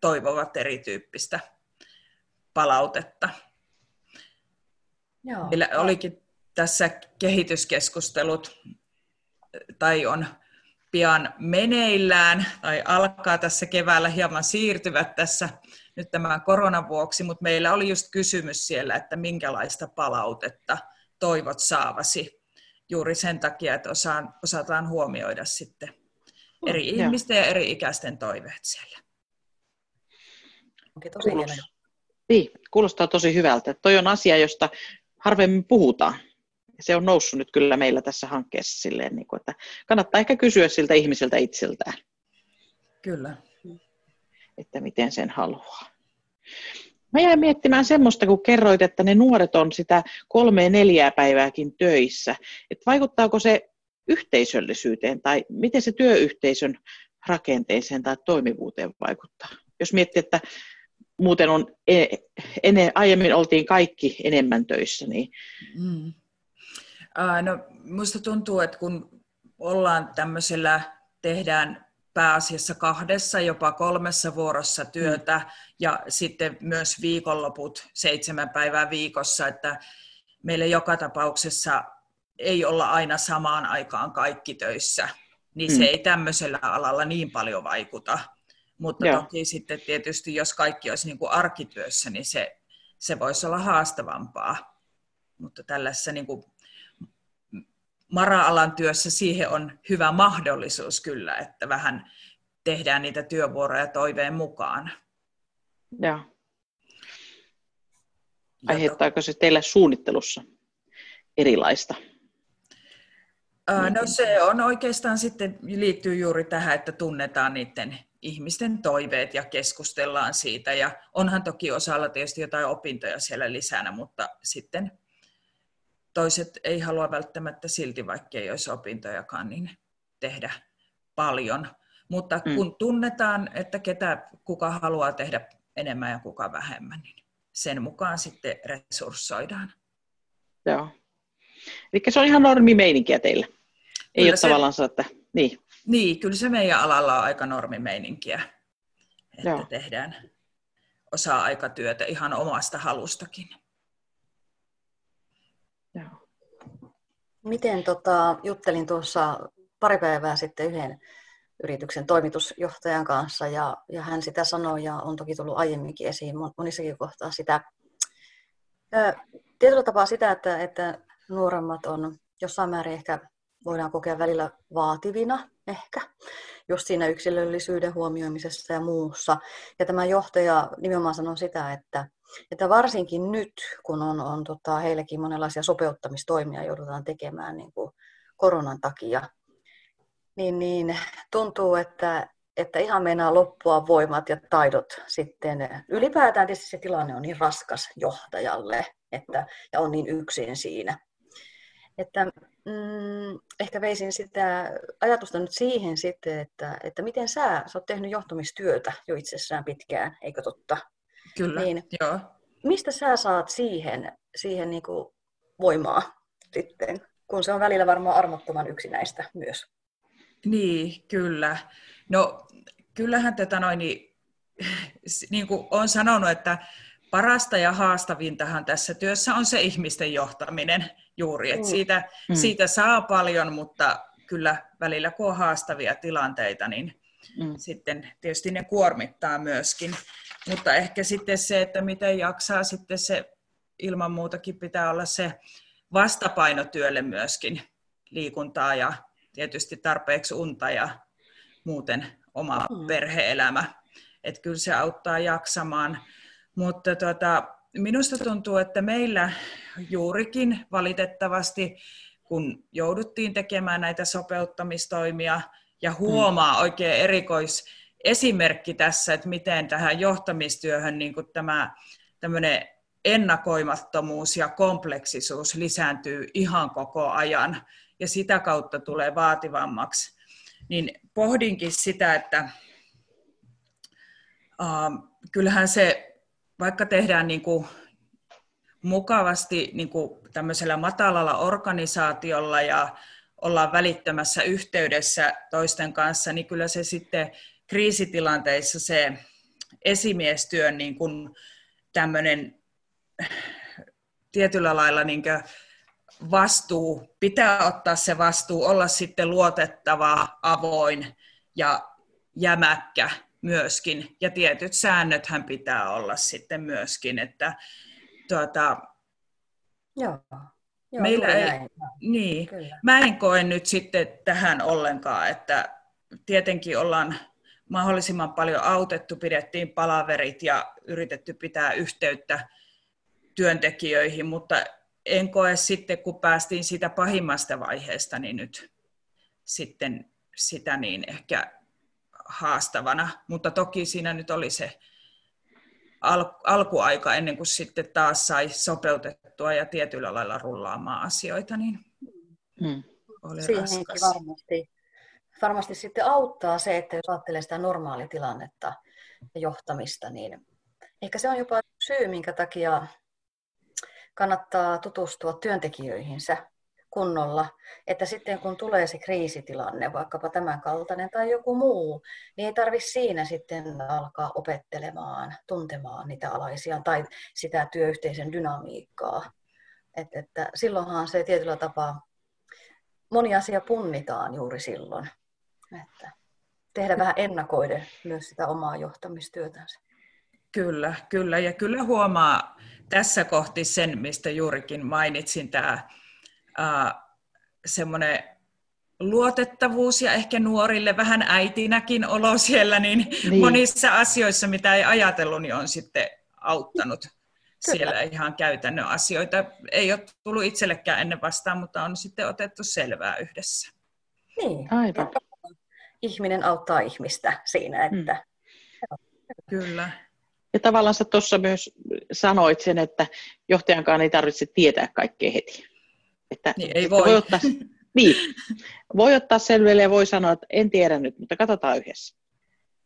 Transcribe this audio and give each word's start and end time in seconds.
toivovat 0.02 0.58
erityyppistä 0.58 1.40
palautetta. 2.54 3.30
Joo. 5.24 5.50
Meillä 5.50 5.70
olikin 5.78 6.22
tässä 6.56 6.90
kehityskeskustelut, 7.20 8.58
tai 9.80 10.06
on 10.06 10.26
pian 10.92 11.34
meneillään, 11.40 12.46
tai 12.62 12.84
alkaa 12.86 13.38
tässä 13.38 13.66
keväällä 13.66 14.10
hieman 14.10 14.44
siirtyvät 14.44 15.16
tässä 15.16 15.50
nyt 15.96 16.12
tämän 16.12 16.42
koronan 16.42 16.88
vuoksi, 16.88 17.24
mutta 17.24 17.44
meillä 17.44 17.74
oli 17.74 17.90
just 17.90 18.08
kysymys 18.12 18.68
siellä, 18.68 18.96
että 18.96 19.16
minkälaista 19.16 19.88
palautetta 19.88 20.78
toivot 21.20 21.60
saavasi 21.60 22.42
juuri 22.90 23.16
sen 23.16 23.40
takia, 23.40 23.76
että 23.76 23.90
osaan, 23.90 24.34
osataan 24.44 24.90
huomioida 24.90 25.46
sitten 25.46 25.94
eri 26.68 26.92
mm, 26.92 27.00
ihmisten 27.00 27.38
ja 27.38 27.46
eri 27.46 27.72
ikäisten 27.72 28.18
toiveet 28.18 28.60
siellä. 28.62 28.98
Onkin 30.96 31.12
tosi 31.12 31.30
hieno 31.30 31.76
niin, 32.30 32.52
kuulostaa 32.72 33.08
tosi 33.08 33.34
hyvältä. 33.34 33.74
Toi 33.74 33.98
on 33.98 34.08
asia, 34.08 34.38
josta 34.38 34.70
harvemmin 35.20 35.66
puhutaan. 35.66 36.16
Se 36.80 36.96
on 36.96 37.06
noussut 37.06 37.38
nyt 37.38 37.52
kyllä 37.52 37.78
meillä 37.78 38.02
tässä 38.02 38.28
hankkeessa 38.28 38.82
silleen, 38.82 39.16
niin 39.16 39.28
kuin, 39.28 39.40
että 39.40 39.54
kannattaa 39.88 40.20
ehkä 40.20 40.36
kysyä 40.36 40.68
siltä 40.68 40.94
ihmiseltä 40.94 41.38
itseltään. 41.38 41.98
Kyllä. 43.02 43.38
Että 44.58 44.82
miten 44.82 45.12
sen 45.12 45.30
haluaa. 45.30 45.86
Mä 47.16 47.22
jäin 47.22 47.40
miettimään 47.40 47.86
semmoista, 47.86 48.26
kun 48.26 48.44
kerroit, 48.44 48.82
että 48.82 49.04
ne 49.04 49.16
nuoret 49.16 49.56
on 49.56 49.72
sitä 49.72 50.04
kolmea 50.28 50.70
neljää 50.70 51.12
päivääkin 51.12 51.78
töissä. 51.78 52.36
Että 52.72 52.84
vaikuttaako 52.86 53.40
se 53.40 53.70
yhteisöllisyyteen 54.08 55.22
tai 55.22 55.46
miten 55.50 55.82
se 55.82 55.92
työyhteisön 55.92 56.78
rakenteeseen 57.28 58.04
tai 58.04 58.18
toimivuuteen 58.26 58.94
vaikuttaa? 59.08 59.50
Jos 59.80 59.94
miettii, 59.94 60.20
että 60.20 60.40
muuten 61.18 61.50
on, 61.50 61.68
ene, 62.64 62.92
aiemmin 62.96 63.36
oltiin 63.36 63.66
kaikki 63.66 64.18
enemmän 64.24 64.66
töissä. 64.66 65.08
Niin. 65.08 65.32
Mm. 65.80 66.14
No, 67.42 67.58
musta 67.84 68.20
tuntuu, 68.20 68.60
että 68.60 68.78
kun 68.78 69.22
ollaan 69.60 70.10
tämmöisellä, 70.16 70.82
tehdään 71.22 71.86
pääasiassa 72.16 72.76
kahdessa, 72.76 73.40
jopa 73.40 73.72
kolmessa 73.72 74.36
vuorossa 74.36 74.86
työtä 74.86 75.38
mm. 75.38 75.46
ja 75.80 76.00
sitten 76.08 76.58
myös 76.62 77.02
viikonloput 77.02 77.88
seitsemän 77.94 78.50
päivää 78.50 78.90
viikossa, 78.90 79.48
että 79.48 79.80
meillä 80.44 80.66
joka 80.66 80.98
tapauksessa 80.98 81.84
ei 82.40 82.66
olla 82.66 82.90
aina 82.90 83.18
samaan 83.18 83.66
aikaan 83.66 84.12
kaikki 84.12 84.54
töissä, 84.54 85.10
niin 85.56 85.72
mm. 85.72 85.78
se 85.78 85.84
ei 85.84 85.98
tämmöisellä 85.98 86.60
alalla 86.62 87.06
niin 87.06 87.32
paljon 87.32 87.64
vaikuta. 87.64 88.20
Mutta 88.78 89.08
Joo. 89.08 89.22
toki 89.22 89.46
sitten 89.46 89.82
tietysti, 89.82 90.36
jos 90.36 90.54
kaikki 90.54 90.90
olisi 90.90 91.08
niin 91.08 91.20
kuin 91.20 91.32
arkityössä, 91.32 92.10
niin 92.10 92.26
se, 92.26 92.60
se 93.00 93.20
voisi 93.20 93.46
olla 93.46 93.58
haastavampaa. 93.58 94.82
Mutta 95.38 95.64
tällaisessa 95.64 96.12
niin 96.12 96.26
kuin 96.26 96.44
mara-alan 98.12 98.72
työssä 98.72 99.10
siihen 99.10 99.50
on 99.50 99.80
hyvä 99.90 100.12
mahdollisuus 100.12 101.02
kyllä, 101.02 101.36
että 101.36 101.70
vähän 101.70 102.12
tehdään 102.64 103.02
niitä 103.02 103.24
työvuoroja 103.24 103.88
toiveen 103.88 104.34
mukaan. 104.34 104.92
Joo. 106.00 106.20
Aiheuttaako 108.68 109.22
se 109.22 109.34
teillä 109.34 109.62
suunnittelussa 109.62 110.44
erilaista? 111.38 111.96
No 113.70 114.02
se 114.06 114.42
on 114.42 114.62
oikeastaan 114.62 115.18
sitten 115.18 115.60
liittyy 115.62 116.16
juuri 116.16 116.44
tähän, 116.44 116.76
että 116.76 116.92
tunnetaan 116.92 117.54
niiden 117.54 118.00
ihmisten 118.22 118.82
toiveet 118.82 119.34
ja 119.34 119.46
keskustellaan 119.46 120.34
siitä. 120.34 120.74
Ja 120.74 120.92
onhan 121.14 121.44
toki 121.44 121.72
osalla 121.72 122.10
tietysti 122.10 122.42
jotain 122.42 122.66
opintoja 122.66 123.20
siellä 123.20 123.52
lisänä, 123.52 123.92
mutta 123.92 124.30
sitten 124.44 124.92
toiset 126.16 126.60
ei 126.64 126.80
halua 126.80 127.12
välttämättä 127.12 127.68
silti, 127.68 128.08
vaikka 128.08 128.38
ei 128.38 128.52
olisi 128.52 128.72
opintojakaan, 128.72 129.50
niin 129.50 129.70
tehdä 130.20 130.52
paljon. 131.16 131.68
Mutta 132.10 132.42
mm. 132.46 132.56
kun 132.56 132.76
tunnetaan, 132.80 133.50
että 133.54 133.80
ketä, 133.80 134.30
kuka 134.44 134.72
haluaa 134.72 135.14
tehdä 135.14 135.48
enemmän 135.76 136.12
ja 136.12 136.20
kuka 136.20 136.52
vähemmän, 136.52 137.00
niin 137.00 137.26
sen 137.54 137.82
mukaan 137.82 138.18
sitten 138.18 138.56
resurssoidaan. 138.66 139.74
Joo. 140.66 140.90
Eli 141.94 142.02
se 142.10 142.20
on 142.20 142.26
ihan 142.26 142.42
normimeininkiä 142.42 143.20
teillä. 143.20 143.46
Ei 143.46 143.54
Kyllä 144.16 144.30
ole 144.30 144.38
se... 144.38 144.48
tavallaan 144.48 144.74
että 144.86 145.06
niin. 145.34 145.60
Niin, 145.88 146.20
kyllä 146.20 146.36
se 146.36 146.50
meidän 146.50 146.80
alalla 146.80 147.18
on 147.18 147.24
aika 147.24 147.46
normimeininkiä, 147.46 148.42
että 149.38 149.50
Joo. 149.50 149.66
tehdään 149.70 150.32
osa-aikatyötä 151.12 152.06
ihan 152.06 152.34
omasta 152.34 152.78
halustakin. 152.78 153.50
Miten 157.46 157.84
tota, 157.84 158.38
juttelin 158.44 158.86
tuossa 158.86 159.40
pari 159.80 159.98
päivää 159.98 160.36
sitten 160.36 160.66
yhden 160.66 161.00
yrityksen 161.64 162.06
toimitusjohtajan 162.06 163.06
kanssa 163.06 163.48
ja, 163.48 163.78
ja 163.90 164.02
hän 164.02 164.22
sitä 164.22 164.44
sanoi 164.44 164.84
ja 164.84 164.96
on 164.96 165.16
toki 165.16 165.36
tullut 165.36 165.58
aiemminkin 165.58 166.08
esiin 166.08 166.36
monissakin 166.58 166.98
kohtaa 166.98 167.32
sitä, 167.32 167.62
tietyllä 169.60 169.84
tapaa 169.84 170.06
sitä, 170.06 170.32
että, 170.32 170.60
että 170.60 171.00
nuoremmat 171.30 171.86
on 171.86 172.18
jossain 172.42 172.70
määrin 172.70 172.94
ehkä 172.94 173.20
voidaan 173.66 173.92
kokea 173.92 174.18
välillä 174.18 174.50
vaativina 174.74 175.50
ehkä, 175.68 176.02
just 176.70 176.88
siinä 176.88 177.08
yksilöllisyyden 177.08 177.94
huomioimisessa 177.94 178.74
ja 178.74 178.82
muussa. 178.82 179.38
Ja 179.80 179.86
tämä 179.86 180.06
johtaja 180.06 180.72
nimenomaan 180.78 181.16
sanoo 181.16 181.36
sitä, 181.36 181.74
että, 181.74 182.08
että 182.52 182.70
varsinkin 182.70 183.32
nyt, 183.32 183.54
kun 183.84 184.02
on, 184.02 184.20
on 184.20 184.44
tota, 184.44 184.80
heillekin 184.80 185.22
monenlaisia 185.22 185.64
sopeuttamistoimia 185.64 186.64
joudutaan 186.64 187.04
tekemään 187.04 187.58
niin 187.58 187.72
kuin 187.72 187.92
koronan 188.38 188.82
takia, 188.82 189.22
niin, 190.36 190.60
niin 190.60 190.98
tuntuu, 191.32 191.76
että, 191.76 192.30
että 192.58 192.80
ihan 192.80 193.04
meinaa 193.04 193.34
loppua 193.34 193.88
voimat 193.88 194.30
ja 194.30 194.38
taidot 194.50 194.94
sitten. 195.08 195.84
Ylipäätään 195.90 196.48
tietysti 196.48 196.70
se 196.70 196.78
tilanne 196.78 197.16
on 197.16 197.22
niin 197.22 197.40
raskas 197.40 197.90
johtajalle 197.96 198.86
että, 199.12 199.46
ja 199.74 199.80
on 199.80 199.92
niin 199.92 200.08
yksin 200.08 200.56
siinä. 200.56 200.98
Että 201.98 202.26
mm, 202.66 203.40
ehkä 203.60 203.82
veisin 203.82 204.14
sitä 204.14 204.72
ajatusta 205.02 205.40
nyt 205.40 205.52
siihen 205.52 205.98
sitten, 205.98 206.40
että, 206.40 206.78
että 206.84 207.02
miten 207.02 207.28
sä, 207.28 207.64
sä 207.66 207.80
oot 207.80 207.86
tehnyt 207.86 208.12
johtamistyötä 208.12 208.94
jo 209.08 209.16
itsessään 209.16 209.64
pitkään, 209.64 210.18
eikö 210.22 210.42
totta? 210.42 210.78
Kyllä, 211.38 211.62
niin, 211.62 211.84
joo. 212.02 212.20
Mistä 212.64 212.92
sä 212.92 213.16
saat 213.16 213.50
siihen, 213.50 214.18
siihen 214.36 214.70
niin 214.70 214.84
kuin 214.84 215.14
voimaa 215.60 216.16
sitten, 216.54 217.02
kun 217.28 217.44
se 217.44 217.54
on 217.54 217.60
välillä 217.60 217.86
varmaan 217.86 218.16
armottoman 218.16 218.68
yksinäistä 218.68 219.30
myös? 219.34 219.66
Niin, 220.46 221.04
kyllä. 221.08 221.58
No 222.10 222.48
kyllähän 222.94 223.36
tätä 223.36 223.60
noin, 223.60 223.80
niin, 223.80 224.16
niin 225.30 225.48
kuin 225.48 225.68
olen 225.72 225.90
sanonut, 225.90 226.30
että 226.30 226.58
parasta 227.12 227.58
ja 227.58 227.72
haastavintahan 227.72 228.66
tässä 228.66 228.94
työssä 228.94 229.36
on 229.36 229.46
se 229.46 229.62
ihmisten 229.62 230.14
johtaminen 230.14 230.92
juuri. 231.18 231.52
Että 231.52 231.68
mm. 231.68 231.70
siitä, 231.70 232.10
mm. 232.30 232.36
siitä 232.36 232.68
saa 232.68 233.02
paljon, 233.02 233.54
mutta 233.54 234.06
kyllä 234.28 234.58
välillä 234.80 235.12
kun 235.12 235.30
on 235.30 235.38
haastavia 235.38 235.96
tilanteita, 235.96 236.68
niin 236.68 237.02
mm. 237.38 237.54
sitten 237.58 238.12
tietysti 238.22 238.52
ne 238.52 238.64
kuormittaa 238.64 239.40
myöskin. 239.40 239.96
Mutta 240.50 240.74
ehkä 240.74 241.04
sitten 241.04 241.38
se, 241.38 241.62
että 241.62 241.82
miten 241.82 242.18
jaksaa 242.18 242.64
sitten 242.64 242.98
se, 242.98 243.32
ilman 243.80 244.12
muutakin 244.12 244.60
pitää 244.60 244.90
olla 244.90 245.06
se 245.06 245.34
vastapainotyölle 245.94 247.02
myöskin 247.02 247.62
liikuntaa 248.10 248.76
ja 248.76 248.94
tietysti 249.34 249.78
tarpeeksi 249.78 250.34
unta 250.34 250.70
ja 250.70 250.90
muuten 251.64 252.06
oma 252.34 252.58
mm. 252.70 252.88
perheelämä. 252.88 253.74
Että 254.24 254.42
kyllä 254.42 254.58
se 254.58 254.74
auttaa 254.74 255.20
jaksamaan. 255.20 255.98
Mutta 256.56 256.96
tuota, 256.96 257.55
minusta 257.78 258.18
tuntuu, 258.18 258.58
että 258.58 258.82
meillä 258.82 259.32
juurikin 259.90 260.66
valitettavasti, 260.72 261.78
kun 262.24 262.64
jouduttiin 262.72 263.34
tekemään 263.34 263.82
näitä 263.82 264.06
sopeuttamistoimia 264.06 265.42
ja 265.82 265.94
huomaa 265.94 266.54
mm. 266.54 266.62
oikein 266.62 266.94
erikois 266.94 267.66
esimerkki 268.04 268.74
tässä, 268.74 269.14
että 269.14 269.30
miten 269.30 269.68
tähän 269.68 270.00
johtamistyöhön 270.00 271.00
niin 271.00 271.14
kuin 271.14 271.28
tämä 271.34 271.76
tämmöinen 272.20 272.68
ennakoimattomuus 273.06 274.38
ja 274.38 274.50
kompleksisuus 274.50 275.56
lisääntyy 275.56 276.28
ihan 276.34 276.70
koko 276.70 277.10
ajan 277.10 277.62
ja 278.00 278.08
sitä 278.08 278.40
kautta 278.40 278.80
tulee 278.80 279.16
vaativammaksi. 279.16 280.16
Niin 280.70 280.92
pohdinkin 281.14 281.72
sitä, 281.72 282.16
että 282.16 282.50
uh, 284.62 285.10
kyllähän 285.32 285.68
se 285.68 286.15
vaikka 286.60 286.86
tehdään 286.86 287.28
niin 287.28 287.42
kuin 287.42 287.68
mukavasti 288.82 289.72
niin 289.74 289.90
kuin 289.90 290.32
tämmöisellä 290.34 290.78
matalalla 290.78 291.38
organisaatiolla 291.38 292.62
ja 292.62 292.98
ollaan 293.42 293.72
välittömässä 293.72 294.44
yhteydessä 294.44 295.34
toisten 295.50 295.94
kanssa, 295.94 296.34
niin 296.34 296.46
kyllä 296.46 296.68
se 296.68 296.84
sitten 296.84 297.32
kriisitilanteissa 297.68 298.80
se 298.80 299.14
esimiestyön 299.86 300.78
niin 300.78 300.96
kuin 300.96 301.30
tämmöinen 301.94 302.60
tietyllä 304.32 304.76
lailla 304.76 305.04
niin 305.04 305.24
kuin 305.24 305.44
vastuu, 306.32 307.16
pitää 307.20 307.68
ottaa 307.68 307.96
se 307.96 308.18
vastuu, 308.18 308.64
olla 308.64 308.88
sitten 308.88 309.30
luotettava, 309.30 310.28
avoin 310.42 311.16
ja 311.56 311.90
jämäkkä 312.36 313.10
myöskin. 313.46 314.18
Ja 314.22 314.30
tietyt 314.30 314.74
säännöthän 314.74 315.44
pitää 315.44 315.90
olla 315.90 316.16
sitten 316.16 316.62
myöskin, 316.62 317.20
että 317.20 317.56
tuota, 318.28 318.78
Joo. 319.96 320.20
Joo, 320.92 321.02
meillä 321.02 321.28
ei, 321.28 321.46
näin. 321.46 321.70
niin, 322.02 322.50
mä 322.84 323.00
en 323.00 323.16
koe 323.16 323.44
nyt 323.44 323.66
sitten 323.66 324.08
tähän 324.26 324.62
ollenkaan, 324.62 325.30
että 325.30 325.70
tietenkin 326.26 326.78
ollaan 326.78 327.16
mahdollisimman 327.70 328.34
paljon 328.34 328.64
autettu, 328.64 329.16
pidettiin 329.16 329.70
palaverit 329.70 330.44
ja 330.44 330.74
yritetty 330.88 331.34
pitää 331.34 331.74
yhteyttä 331.74 332.48
työntekijöihin, 333.36 334.26
mutta 334.26 334.64
en 335.06 335.32
koe 335.32 335.56
sitten, 335.56 335.98
kun 335.98 336.20
päästiin 336.20 336.64
siitä 336.64 336.90
pahimmasta 336.90 337.60
vaiheesta, 337.60 338.20
niin 338.20 338.36
nyt 338.36 338.72
sitten 339.44 340.12
sitä 340.36 340.78
niin 340.78 341.04
ehkä 341.08 341.55
haastavana, 342.26 343.10
mutta 343.28 343.52
toki 343.52 343.86
siinä 343.86 344.14
nyt 344.14 344.30
oli 344.30 344.50
se 344.50 344.80
al- 346.02 346.34
alkuaika 346.44 347.16
ennen 347.16 347.38
kuin 347.38 347.48
sitten 347.48 347.90
taas 347.94 348.28
sai 348.28 348.50
sopeutettua 348.50 349.54
ja 349.54 349.66
tietyllä 349.66 350.14
lailla 350.14 350.38
rullaamaan 350.38 351.06
asioita, 351.06 351.58
niin 351.58 351.80
hmm. 352.60 352.84
oli 353.24 353.42
Siihenkin 353.42 353.86
raskas. 353.90 354.14
varmasti, 354.16 354.72
varmasti 355.42 355.76
sitten 355.76 356.06
auttaa 356.06 356.60
se, 356.60 356.78
että 356.78 356.96
jos 356.96 357.10
ajattelee 357.10 357.42
sitä 357.42 357.58
normaalitilannetta 357.58 358.74
ja 359.36 359.42
johtamista, 359.42 360.10
niin 360.10 360.48
ehkä 361.02 361.18
se 361.18 361.30
on 361.30 361.38
jopa 361.38 361.62
syy, 361.84 362.08
minkä 362.08 362.34
takia 362.34 362.88
kannattaa 364.14 364.78
tutustua 364.78 365.34
työntekijöihinsä 365.34 366.48
kunnolla, 366.96 367.48
että 367.88 368.06
sitten 368.06 368.40
kun 368.40 368.58
tulee 368.58 368.88
se 368.88 368.98
kriisitilanne, 368.98 369.94
vaikkapa 369.94 370.30
tämän 370.30 370.62
kaltainen 370.62 371.10
tai 371.10 371.32
joku 371.32 371.56
muu, 371.56 372.02
niin 372.38 372.48
ei 372.48 372.54
tarvitse 372.54 372.88
siinä 372.88 373.26
sitten 373.26 373.82
alkaa 373.82 374.32
opettelemaan, 374.36 375.36
tuntemaan 375.48 376.08
niitä 376.08 376.32
alaisia 376.32 376.82
tai 376.84 377.04
sitä 377.34 377.68
työyhteisön 377.72 378.32
dynamiikkaa. 378.32 379.32
Et, 379.98 380.08
että 380.14 380.50
silloinhan 380.56 381.08
se 381.08 381.24
tietyllä 381.24 381.56
tapaa, 381.56 382.02
moni 383.12 383.36
asia 383.36 383.62
punnitaan 383.62 384.36
juuri 384.36 384.60
silloin. 384.60 385.10
Että 385.82 386.12
tehdä 386.74 386.98
vähän 386.98 387.14
ennakoiden 387.18 387.86
myös 388.04 388.30
sitä 388.30 388.48
omaa 388.48 388.76
johtamistyötänsä. 388.76 389.80
Kyllä, 390.52 390.96
kyllä. 391.10 391.40
Ja 391.40 391.54
kyllä 391.54 391.84
huomaa 391.84 392.56
tässä 392.90 393.24
kohti 393.24 393.64
sen, 393.64 394.00
mistä 394.00 394.30
juurikin 394.30 394.86
mainitsin, 394.86 395.52
tämä 395.52 395.90
semmoinen 397.66 398.24
luotettavuus 399.00 400.02
ja 400.02 400.14
ehkä 400.14 400.40
nuorille 400.40 400.98
vähän 400.98 401.22
äitinäkin 401.22 402.08
olo 402.08 402.38
siellä, 402.38 402.80
niin, 402.80 403.08
niin. 403.30 403.40
monissa 403.40 404.00
asioissa, 404.00 404.48
mitä 404.48 404.76
ei 404.76 404.84
ajatellut, 404.84 405.42
niin 405.42 405.56
on 405.56 405.68
sitten 405.68 406.08
auttanut 406.42 407.02
Kyllä. 407.02 407.78
siellä 407.78 408.02
ihan 408.02 408.36
käytännön 408.36 408.86
asioita. 408.86 409.46
Ei 409.72 409.94
ole 409.94 410.06
tullut 410.24 410.44
itsellekään 410.44 411.00
ennen 411.00 411.22
vastaan, 411.22 411.58
mutta 411.58 411.84
on 411.84 411.98
sitten 411.98 412.28
otettu 412.28 412.64
selvää 412.64 413.18
yhdessä. 413.18 413.72
Niin, 414.38 414.74
Aivan. 414.74 415.12
ihminen 416.02 416.44
auttaa 416.44 416.80
ihmistä 416.80 417.42
siinä, 417.46 417.86
että... 417.86 418.14
Hmm. 418.14 418.26
Kyllä. 419.50 419.90
Ja 420.54 420.60
tavallaan 420.60 420.94
sä 420.94 421.06
tuossa 421.06 421.38
myös 421.38 421.70
sanoit 422.12 422.62
sen, 422.62 422.78
että 422.78 423.08
johtajankaan 423.50 424.02
ei 424.02 424.10
tarvitse 424.10 424.46
tietää 424.46 424.88
kaikkea 424.88 425.32
heti. 425.32 425.75
Että, 426.36 426.54
niin, 426.58 426.72
ei 426.76 426.90
voi. 426.90 427.06
Voi 427.06 427.16
ottaa, 427.16 427.40
niin, 427.94 428.16
voi 428.98 429.16
ottaa 429.16 429.40
selville 429.40 429.82
ja 429.82 429.90
voi 429.90 430.06
sanoa, 430.06 430.32
että 430.32 430.48
en 430.50 430.70
tiedä 430.70 431.00
nyt, 431.00 431.20
mutta 431.20 431.38
katsotaan 431.38 431.78
yhdessä. 431.78 432.16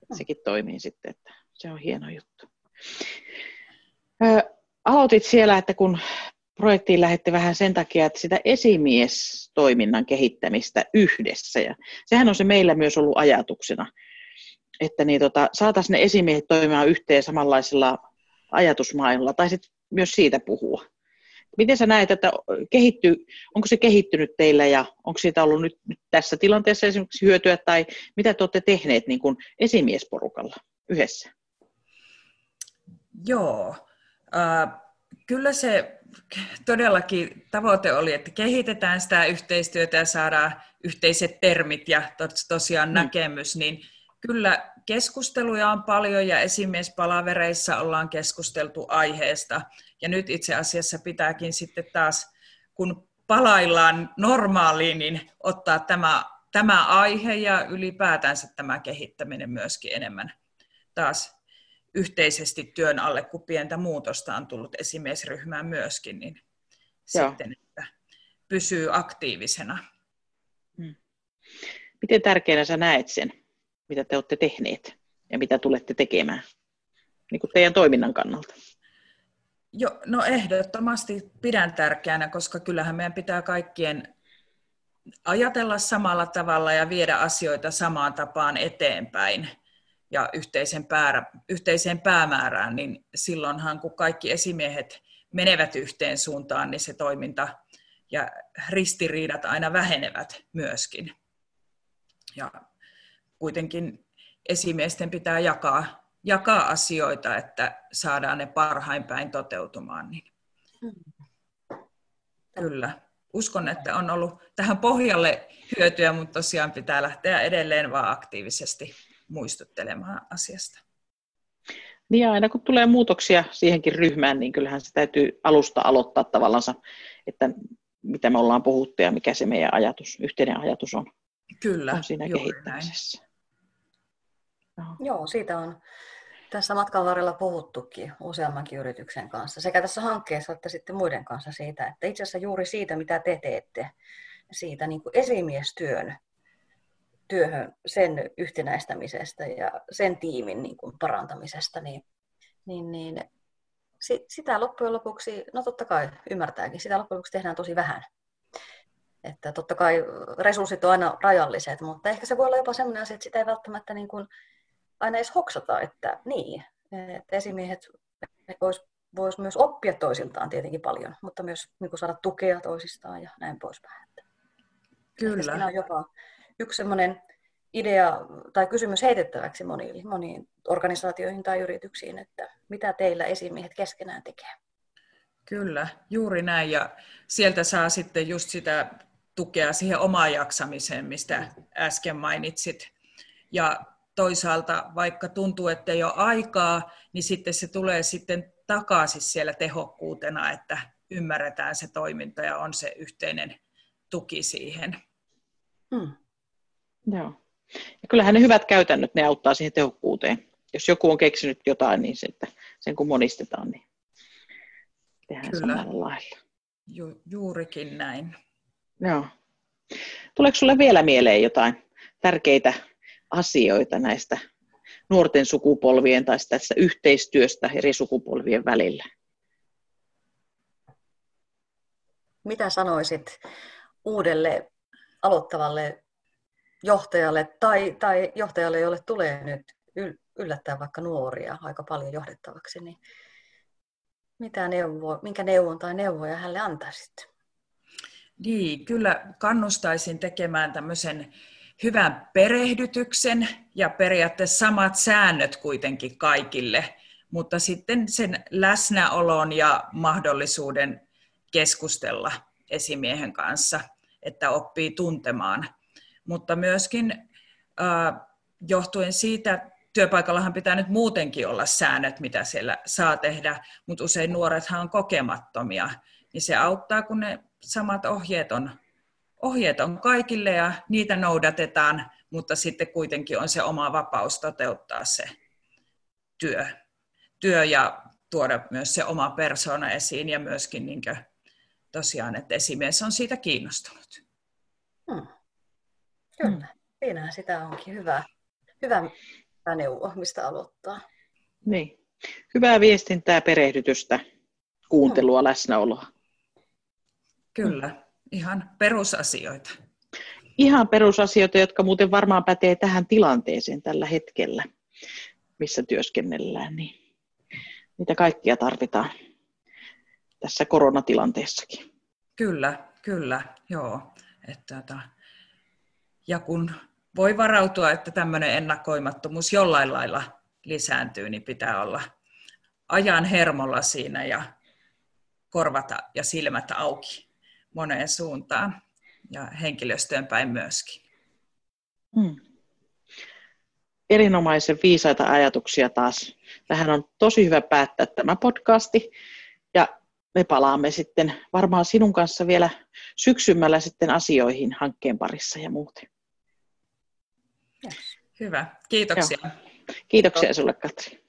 Että 0.02 0.16
sekin 0.18 0.38
toimii 0.44 0.80
sitten, 0.80 1.10
että 1.10 1.34
se 1.54 1.72
on 1.72 1.78
hieno 1.78 2.10
juttu. 2.10 2.48
Ö, 4.24 4.42
aloitit 4.86 5.24
siellä, 5.24 5.58
että 5.58 5.74
kun 5.74 6.00
projektiin 6.56 7.02
lähetti 7.02 7.32
vähän 7.32 7.56
sen 7.56 7.74
takia, 7.74 8.06
että 8.06 8.20
sitä 8.20 8.40
esimiestoiminnan 8.46 10.06
kehittämistä 10.06 10.86
yhdessä. 10.94 11.60
Ja 11.60 11.76
sehän 12.06 12.30
on 12.30 12.36
se 12.36 12.44
meillä 12.44 12.76
myös 12.76 12.98
ollut 12.98 13.18
ajatuksena, 13.18 13.92
että 14.80 15.06
niin 15.06 15.20
tota, 15.20 15.50
saataisiin 15.54 15.94
ne 15.94 16.04
esimiehet 16.04 16.46
toimimaan 16.48 16.88
yhteen 16.88 17.24
samanlaisilla 17.24 17.98
ajatusmaailmalla, 18.52 19.34
tai 19.34 19.50
sitten 19.50 19.72
myös 19.92 20.12
siitä 20.12 20.40
puhua. 20.40 20.86
Miten 21.58 21.78
sä 21.78 21.86
näet, 21.86 22.12
että 22.12 22.32
kehittyy, 22.70 23.16
onko 23.56 23.68
se 23.68 23.78
kehittynyt 23.78 24.30
teillä 24.38 24.66
ja 24.66 24.86
onko 25.04 25.18
siitä 25.18 25.44
ollut 25.44 25.62
nyt, 25.62 25.78
nyt 25.88 26.00
tässä 26.12 26.38
tilanteessa 26.38 26.88
esimerkiksi 26.88 27.26
hyötyä 27.26 27.58
tai 27.58 27.86
mitä 28.16 28.34
te 28.34 28.44
olette 28.44 28.62
tehneet 28.62 29.08
niin 29.08 29.20
kuin 29.20 29.38
esimiesporukalla 29.60 30.56
yhdessä? 30.90 31.32
Joo. 33.26 33.76
Äh, 34.36 34.80
kyllä 35.28 35.54
se 35.54 36.00
todellakin 36.66 37.48
tavoite 37.52 37.94
oli, 37.94 38.14
että 38.14 38.32
kehitetään 38.32 39.02
sitä 39.02 39.26
yhteistyötä 39.26 39.98
ja 39.98 40.06
saadaan 40.06 40.62
yhteiset 40.84 41.40
termit 41.42 41.90
ja 41.90 42.12
tosiaan 42.48 42.90
mm. 42.90 42.94
näkemys, 42.94 43.56
niin 43.56 43.82
kyllä 44.22 44.72
keskusteluja 44.86 45.70
on 45.70 45.84
paljon 45.84 46.28
ja 46.28 46.40
esimiespalavereissa 46.40 47.80
ollaan 47.80 48.10
keskusteltu 48.10 48.86
aiheesta. 48.90 49.62
Ja 50.02 50.10
nyt 50.10 50.30
itse 50.30 50.56
asiassa 50.56 51.00
pitääkin 51.00 51.54
sitten 51.54 51.86
taas, 51.94 52.34
kun 52.76 53.10
palaillaan 53.28 54.14
normaaliin, 54.18 55.00
niin 55.00 55.32
ottaa 55.44 55.80
tämä, 55.80 56.26
tämä 56.52 56.86
aihe 56.86 57.36
ja 57.36 57.66
ylipäätänsä 57.66 58.48
tämä 58.56 58.80
kehittäminen 58.80 59.50
myöskin 59.50 59.92
enemmän 59.96 60.34
taas 60.96 61.40
yhteisesti 61.94 62.72
työn 62.76 63.00
alle, 63.00 63.22
kun 63.24 63.44
pientä 63.44 63.78
muutosta 63.78 64.36
on 64.36 64.48
tullut 64.48 64.76
esimiesryhmään 64.80 65.66
myöskin, 65.66 66.20
niin 66.20 66.42
Joo. 67.16 67.28
sitten, 67.28 67.56
että 67.64 67.88
pysyy 68.48 68.96
aktiivisena. 68.98 69.78
Hmm. 70.78 70.96
Miten 72.02 72.22
tärkeänä 72.22 72.66
sä 72.66 72.78
näet 72.78 73.08
sen, 73.08 73.34
mitä 73.90 74.04
te 74.04 74.16
olette 74.16 74.36
tehneet 74.36 74.98
ja 75.32 75.38
mitä 75.38 75.60
tulette 75.60 75.94
tekemään 75.94 76.44
niin 77.32 77.40
kuin 77.40 77.52
teidän 77.54 77.74
toiminnan 77.74 78.14
kannalta? 78.14 78.54
Jo, 79.74 80.00
no 80.06 80.24
ehdottomasti 80.24 81.32
pidän 81.42 81.74
tärkeänä, 81.74 82.28
koska 82.28 82.60
kyllähän 82.60 82.96
meidän 82.96 83.14
pitää 83.14 83.42
kaikkien 83.42 84.16
ajatella 85.26 85.78
samalla 85.78 86.26
tavalla 86.26 86.74
ja 86.74 86.90
viedä 86.90 87.18
asioita 87.18 87.72
samaan 87.72 88.14
tapaan 88.14 88.58
eteenpäin 88.58 89.48
ja 90.12 90.30
yhteisen 90.34 90.86
päärä, 90.86 91.26
yhteiseen 91.50 92.02
päämäärään, 92.02 92.76
niin 92.76 93.06
silloinhan 93.16 93.80
kun 93.80 93.96
kaikki 93.96 94.32
esimiehet 94.32 95.02
menevät 95.34 95.76
yhteen 95.76 96.18
suuntaan, 96.18 96.72
niin 96.72 96.80
se 96.80 96.94
toiminta 96.94 97.48
ja 98.12 98.30
ristiriidat 98.70 99.46
aina 99.46 99.74
vähenevät 99.74 100.42
myöskin. 100.54 101.16
Ja 102.36 102.52
kuitenkin 103.40 104.06
esimiesten 104.50 105.10
pitää 105.10 105.40
jakaa, 105.40 106.09
jakaa 106.24 106.68
asioita, 106.68 107.38
että 107.38 107.84
saadaan 107.92 108.38
ne 108.38 108.46
parhain 108.46 109.04
päin 109.04 109.32
toteutumaan. 109.32 110.12
Niin. 110.12 110.34
Kyllä. 112.56 113.02
Uskon, 113.34 113.68
että 113.68 113.96
on 113.96 114.10
ollut 114.10 114.42
tähän 114.56 114.78
pohjalle 114.78 115.48
hyötyä, 115.78 116.14
mutta 116.14 116.34
tosiaan 116.34 116.72
pitää 116.72 117.02
lähteä 117.02 117.42
edelleen 117.42 117.92
vaan 117.92 118.12
aktiivisesti 118.12 118.96
muistuttelemaan 119.28 120.22
asiasta. 120.30 120.80
Niin 122.10 122.22
ja 122.22 122.32
aina 122.32 122.50
kun 122.50 122.62
tulee 122.62 122.86
muutoksia 122.86 123.44
siihenkin 123.52 123.96
ryhmään, 123.96 124.40
niin 124.40 124.52
kyllähän 124.52 124.82
se 124.82 124.94
täytyy 124.94 125.40
alusta 125.44 125.82
aloittaa 125.84 126.24
tavallaan, 126.24 126.64
että 127.28 127.50
mitä 128.02 128.30
me 128.30 128.40
ollaan 128.40 128.64
puhuttu 128.64 129.02
ja 129.02 129.12
mikä 129.12 129.34
se 129.34 129.46
meidän 129.46 129.74
ajatus, 129.74 130.18
yhteinen 130.20 130.60
ajatus 130.60 130.94
on, 130.94 131.06
Kyllä, 131.60 131.94
on 131.94 132.04
siinä 132.04 132.28
kehittämisessä. 132.30 133.22
Näin. 134.78 134.96
Joo, 135.00 135.28
siitä 135.28 135.58
on 135.58 135.82
tässä 136.50 136.74
matkan 136.74 137.06
varrella 137.06 137.34
puhuttukin 137.34 138.14
useammankin 138.20 138.80
yrityksen 138.80 139.30
kanssa, 139.30 139.62
sekä 139.62 139.82
tässä 139.82 140.02
hankkeessa 140.02 140.54
että 140.54 140.70
sitten 140.70 140.96
muiden 140.96 141.26
kanssa 141.26 141.52
siitä, 141.52 141.88
että 141.88 142.08
itse 142.08 142.24
asiassa 142.24 142.38
juuri 142.38 142.66
siitä, 142.66 142.96
mitä 142.96 143.20
te 143.20 143.40
teette, 143.42 143.90
siitä 144.52 144.88
niin 144.88 145.04
kuin 145.04 145.18
esimiestyön 145.18 146.18
työhön 147.28 147.76
sen 147.86 148.32
yhtenäistämisestä 148.38 149.46
ja 149.46 149.72
sen 149.92 150.18
tiimin 150.18 150.64
niin 150.64 150.78
kuin 150.78 151.00
parantamisesta, 151.00 151.82
niin, 151.82 152.06
niin, 152.66 152.92
niin 152.92 153.24
sitä 154.28 154.60
loppujen 154.60 154.94
lopuksi, 154.94 155.46
no 155.54 155.64
totta 155.64 155.86
kai 155.86 156.10
ymmärtääkin, 156.32 156.80
sitä 156.80 156.98
loppujen 156.98 157.18
lopuksi 157.18 157.32
tehdään 157.32 157.56
tosi 157.56 157.76
vähän. 157.76 158.04
Että 159.24 159.52
totta 159.52 159.76
kai 159.76 160.04
resurssit 160.38 160.84
on 160.84 160.92
aina 160.92 161.18
rajalliset, 161.24 161.82
mutta 161.82 162.10
ehkä 162.10 162.26
se 162.26 162.38
voi 162.38 162.46
olla 162.46 162.58
jopa 162.58 162.74
sellainen 162.74 163.02
asia, 163.02 163.14
että 163.14 163.24
sitä 163.24 163.40
ei 163.40 163.46
välttämättä 163.46 163.94
niin 163.94 164.08
kuin 164.08 164.28
aina 165.00 165.18
edes 165.18 165.36
hoksata, 165.36 165.82
että 165.82 166.20
niin, 166.26 166.64
että 166.92 167.36
esimiehet 167.36 167.90
vois, 168.62 168.86
vois 169.16 169.38
myös 169.38 169.58
oppia 169.58 169.94
toisiltaan 169.94 170.50
tietenkin 170.50 170.82
paljon, 170.82 171.16
mutta 171.22 171.44
myös 171.44 171.70
niin 171.80 171.90
kuin 171.90 172.00
saada 172.00 172.14
tukea 172.22 172.62
toisistaan 172.62 173.24
ja 173.24 173.30
näin 173.40 173.60
poispäin. 173.60 174.10
Kyllä. 175.20 175.52
Siinä 175.52 175.66
on 175.66 175.74
jopa 175.74 176.10
yksi 176.60 176.78
sellainen 176.78 177.22
idea 177.74 178.20
tai 178.54 178.68
kysymys 178.68 179.02
heitettäväksi 179.02 179.64
moniin, 179.64 180.08
moniin 180.08 180.50
organisaatioihin 180.68 181.44
tai 181.44 181.60
yrityksiin, 181.60 182.20
että 182.20 182.52
mitä 182.70 182.94
teillä 182.94 183.26
esimiehet 183.26 183.74
keskenään 183.74 184.24
tekee. 184.24 184.50
Kyllä, 185.46 185.88
juuri 186.10 186.42
näin. 186.42 186.72
Ja 186.72 186.90
sieltä 187.28 187.64
saa 187.64 187.90
sitten 187.90 188.28
just 188.28 188.50
sitä 188.50 188.92
tukea 189.36 189.74
siihen 189.74 190.00
omaan 190.00 190.34
jaksamiseen, 190.34 191.06
mistä 191.06 191.48
äsken 191.78 192.16
mainitsit. 192.16 192.92
Ja 193.52 193.82
toisaalta, 194.20 194.92
vaikka 194.96 195.30
tuntuu, 195.30 195.68
että 195.68 195.92
ei 195.92 196.04
ole 196.04 196.14
aikaa, 196.16 196.92
niin 197.14 197.24
sitten 197.24 197.54
se 197.54 197.68
tulee 197.68 198.04
sitten 198.04 198.54
takaisin 198.68 199.22
siellä 199.22 199.54
tehokkuutena, 199.54 200.52
että 200.52 200.78
ymmärretään 201.12 201.76
se 201.76 201.88
toiminta 201.94 202.42
ja 202.42 202.58
on 202.58 202.74
se 202.74 202.94
yhteinen 202.98 203.56
tuki 204.10 204.44
siihen. 204.44 204.96
Hmm. 205.96 206.12
Joo. 207.08 207.34
Ja 207.74 208.08
kyllähän 208.10 208.34
ne 208.34 208.40
hyvät 208.40 208.66
käytännöt, 208.66 209.16
ne 209.16 209.24
auttaa 209.24 209.54
siihen 209.54 209.74
tehokkuuteen. 209.74 210.46
Jos 210.74 210.88
joku 210.88 211.12
on 211.12 211.18
keksinyt 211.18 211.60
jotain, 211.66 212.02
niin 212.02 212.16
sen, 212.16 212.34
sen 212.80 212.96
kun 212.96 213.08
monistetaan, 213.08 213.72
niin 213.72 213.84
tehdään 215.28 215.52
Kyllä. 215.52 215.74
samalla 215.74 216.00
lailla. 216.00 216.38
Ju, 216.88 217.22
juurikin 217.26 217.98
näin. 217.98 218.36
Joo. 219.02 219.26
Tuleeko 220.36 220.56
sinulle 220.56 220.78
vielä 220.78 221.04
mieleen 221.04 221.44
jotain 221.44 221.84
tärkeitä 222.22 222.74
asioita 223.32 224.00
näistä 224.00 224.38
nuorten 225.10 225.46
sukupolvien 225.46 226.26
tai 226.26 226.38
tässä 226.50 226.76
yhteistyöstä 226.78 227.70
eri 227.74 227.94
sukupolvien 227.94 228.66
välillä? 228.66 229.04
Mitä 232.44 232.70
sanoisit 232.70 233.40
uudelle 234.06 234.72
aloittavalle 235.22 236.04
johtajalle 236.84 237.58
tai, 237.60 237.96
tai 238.00 238.32
johtajalle, 238.36 238.80
jolle 238.80 239.00
tulee 239.06 239.44
nyt 239.44 239.64
yllättää 240.40 240.80
vaikka 240.80 241.02
nuoria 241.02 241.58
aika 241.62 241.84
paljon 241.84 242.14
johdettavaksi, 242.14 242.80
niin 242.80 242.98
mitä 244.40 244.68
neuvo, 244.68 245.20
minkä 245.22 245.44
neuvon 245.44 245.80
tai 245.80 245.94
neuvoja 245.94 246.36
hänelle 246.36 246.60
antaisit? 246.60 247.30
Niin, 248.46 248.86
kyllä 248.86 249.34
kannustaisin 249.40 250.20
tekemään 250.20 250.74
tämmöisen 250.74 251.34
hyvän 251.84 252.30
perehdytyksen 252.34 253.48
ja 253.76 253.90
periaatteessa 253.90 254.58
samat 254.58 254.96
säännöt 254.96 255.58
kuitenkin 255.58 256.18
kaikille, 256.18 256.96
mutta 257.32 257.60
sitten 257.60 258.10
sen 258.10 258.44
läsnäolon 258.50 259.54
ja 259.54 259.84
mahdollisuuden 259.94 261.08
keskustella 261.52 262.32
esimiehen 262.70 263.34
kanssa, 263.34 263.80
että 264.24 264.50
oppii 264.50 264.92
tuntemaan. 264.92 265.70
Mutta 266.28 266.56
myöskin 266.56 267.12
äh, 267.82 268.22
johtuen 268.70 269.14
siitä, 269.14 269.72
työpaikallahan 269.94 270.54
pitää 270.54 270.76
nyt 270.76 270.88
muutenkin 270.88 271.48
olla 271.48 271.66
säännöt, 271.66 272.20
mitä 272.20 272.44
siellä 272.44 272.78
saa 272.86 273.18
tehdä, 273.18 273.64
mutta 273.86 274.04
usein 274.04 274.34
nuorethan 274.34 274.82
on 274.82 274.90
kokemattomia, 274.90 275.90
niin 276.34 276.42
se 276.42 276.56
auttaa, 276.56 277.02
kun 277.02 277.20
ne 277.20 277.40
samat 277.64 278.06
ohjeet 278.06 278.52
on, 278.52 278.72
ohjeet 279.42 279.80
on 279.80 280.02
kaikille 280.02 280.50
ja 280.50 280.74
niitä 280.90 281.16
noudatetaan, 281.16 282.12
mutta 282.30 282.56
sitten 282.56 282.88
kuitenkin 282.88 283.40
on 283.40 283.50
se 283.50 283.64
oma 283.64 283.92
vapaus 283.92 284.40
toteuttaa 284.40 285.06
se 285.06 285.24
työ, 286.40 286.66
työ 287.40 287.64
ja 287.64 288.04
tuoda 288.30 288.68
myös 288.72 288.94
se 288.94 289.06
oma 289.06 289.30
persona 289.30 289.92
esiin 289.92 290.30
ja 290.30 290.40
myöskin 290.40 290.86
niin 290.86 291.02
kuin, 291.02 291.18
tosiaan, 291.92 292.36
että 292.36 292.56
esimies 292.56 293.02
on 293.02 293.12
siitä 293.12 293.38
kiinnostunut. 293.38 294.24
Hmm. 295.12 295.28
Kyllä, 296.42 296.58
mm. 296.58 296.80
siinähän 297.00 297.34
sitä 297.34 297.68
onkin 297.68 297.94
hyvä, 297.94 298.24
hyvä 298.82 299.02
neuvo, 299.76 300.12
mistä 300.16 300.48
aloittaa. 300.48 301.02
Niin. 301.66 302.06
Hyvää 302.54 302.80
viestintää, 302.80 303.42
perehdytystä, 303.42 304.20
kuuntelua, 304.90 305.42
mm. 305.42 305.44
läsnäoloa. 305.44 306.06
Kyllä, 307.54 308.09
ihan 308.32 308.70
perusasioita. 308.78 309.70
Ihan 310.58 310.88
perusasioita, 310.88 311.58
jotka 311.58 311.84
muuten 311.84 312.12
varmaan 312.12 312.44
pätee 312.44 312.76
tähän 312.76 313.08
tilanteeseen 313.08 313.82
tällä 313.82 314.06
hetkellä, 314.06 314.64
missä 315.60 315.84
työskennellään. 315.84 316.76
Niin 316.76 317.16
mitä 317.98 318.16
kaikkia 318.16 318.58
tarvitaan 318.58 319.12
tässä 320.40 320.66
koronatilanteessakin. 320.66 321.94
Kyllä, 322.36 322.86
kyllä, 323.02 323.42
joo. 323.70 324.14
Että, 324.48 324.78
että, 324.80 325.00
ja 326.28 326.40
kun 326.40 326.72
voi 327.16 327.38
varautua, 327.38 327.92
että 327.92 328.12
tämmöinen 328.12 328.50
ennakoimattomuus 328.50 329.54
jollain 329.54 329.94
lailla 329.94 330.24
lisääntyy, 330.66 331.30
niin 331.30 331.44
pitää 331.44 331.82
olla 331.82 332.02
ajan 332.90 333.26
hermolla 333.26 333.82
siinä 333.82 334.26
ja 334.26 334.44
korvata 335.50 335.98
ja 336.16 336.24
silmät 336.24 336.72
auki 336.72 337.29
moneen 337.74 338.08
suuntaan 338.08 338.82
ja 339.32 339.46
henkilöstöön 339.46 340.28
päin 340.28 340.50
myöskin. 340.50 341.02
Hmm. 342.16 342.36
Erinomaisen 344.10 344.80
viisaita 344.84 345.24
ajatuksia 345.32 345.90
taas. 345.90 346.36
Tähän 346.68 346.90
on 346.90 347.04
tosi 347.18 347.46
hyvä 347.46 347.62
päättää 347.62 348.06
tämä 348.06 348.36
podcasti 348.36 349.12
ja 349.74 349.88
me 350.36 350.44
palaamme 350.44 350.92
sitten 350.92 351.34
varmaan 351.54 351.86
sinun 351.86 352.14
kanssa 352.14 352.48
vielä 352.48 352.70
syksymällä 353.16 353.80
sitten 353.80 354.10
asioihin 354.10 354.76
hankkeen 354.80 355.18
parissa 355.18 355.60
ja 355.60 355.70
muuten. 355.70 356.10
Yes. 357.86 357.96
Hyvä, 358.40 358.66
kiitoksia. 358.90 359.38
Joo. 359.44 359.52
Kiitoksia 360.08 360.54
sinulle 360.54 360.74
Katri. 360.74 361.29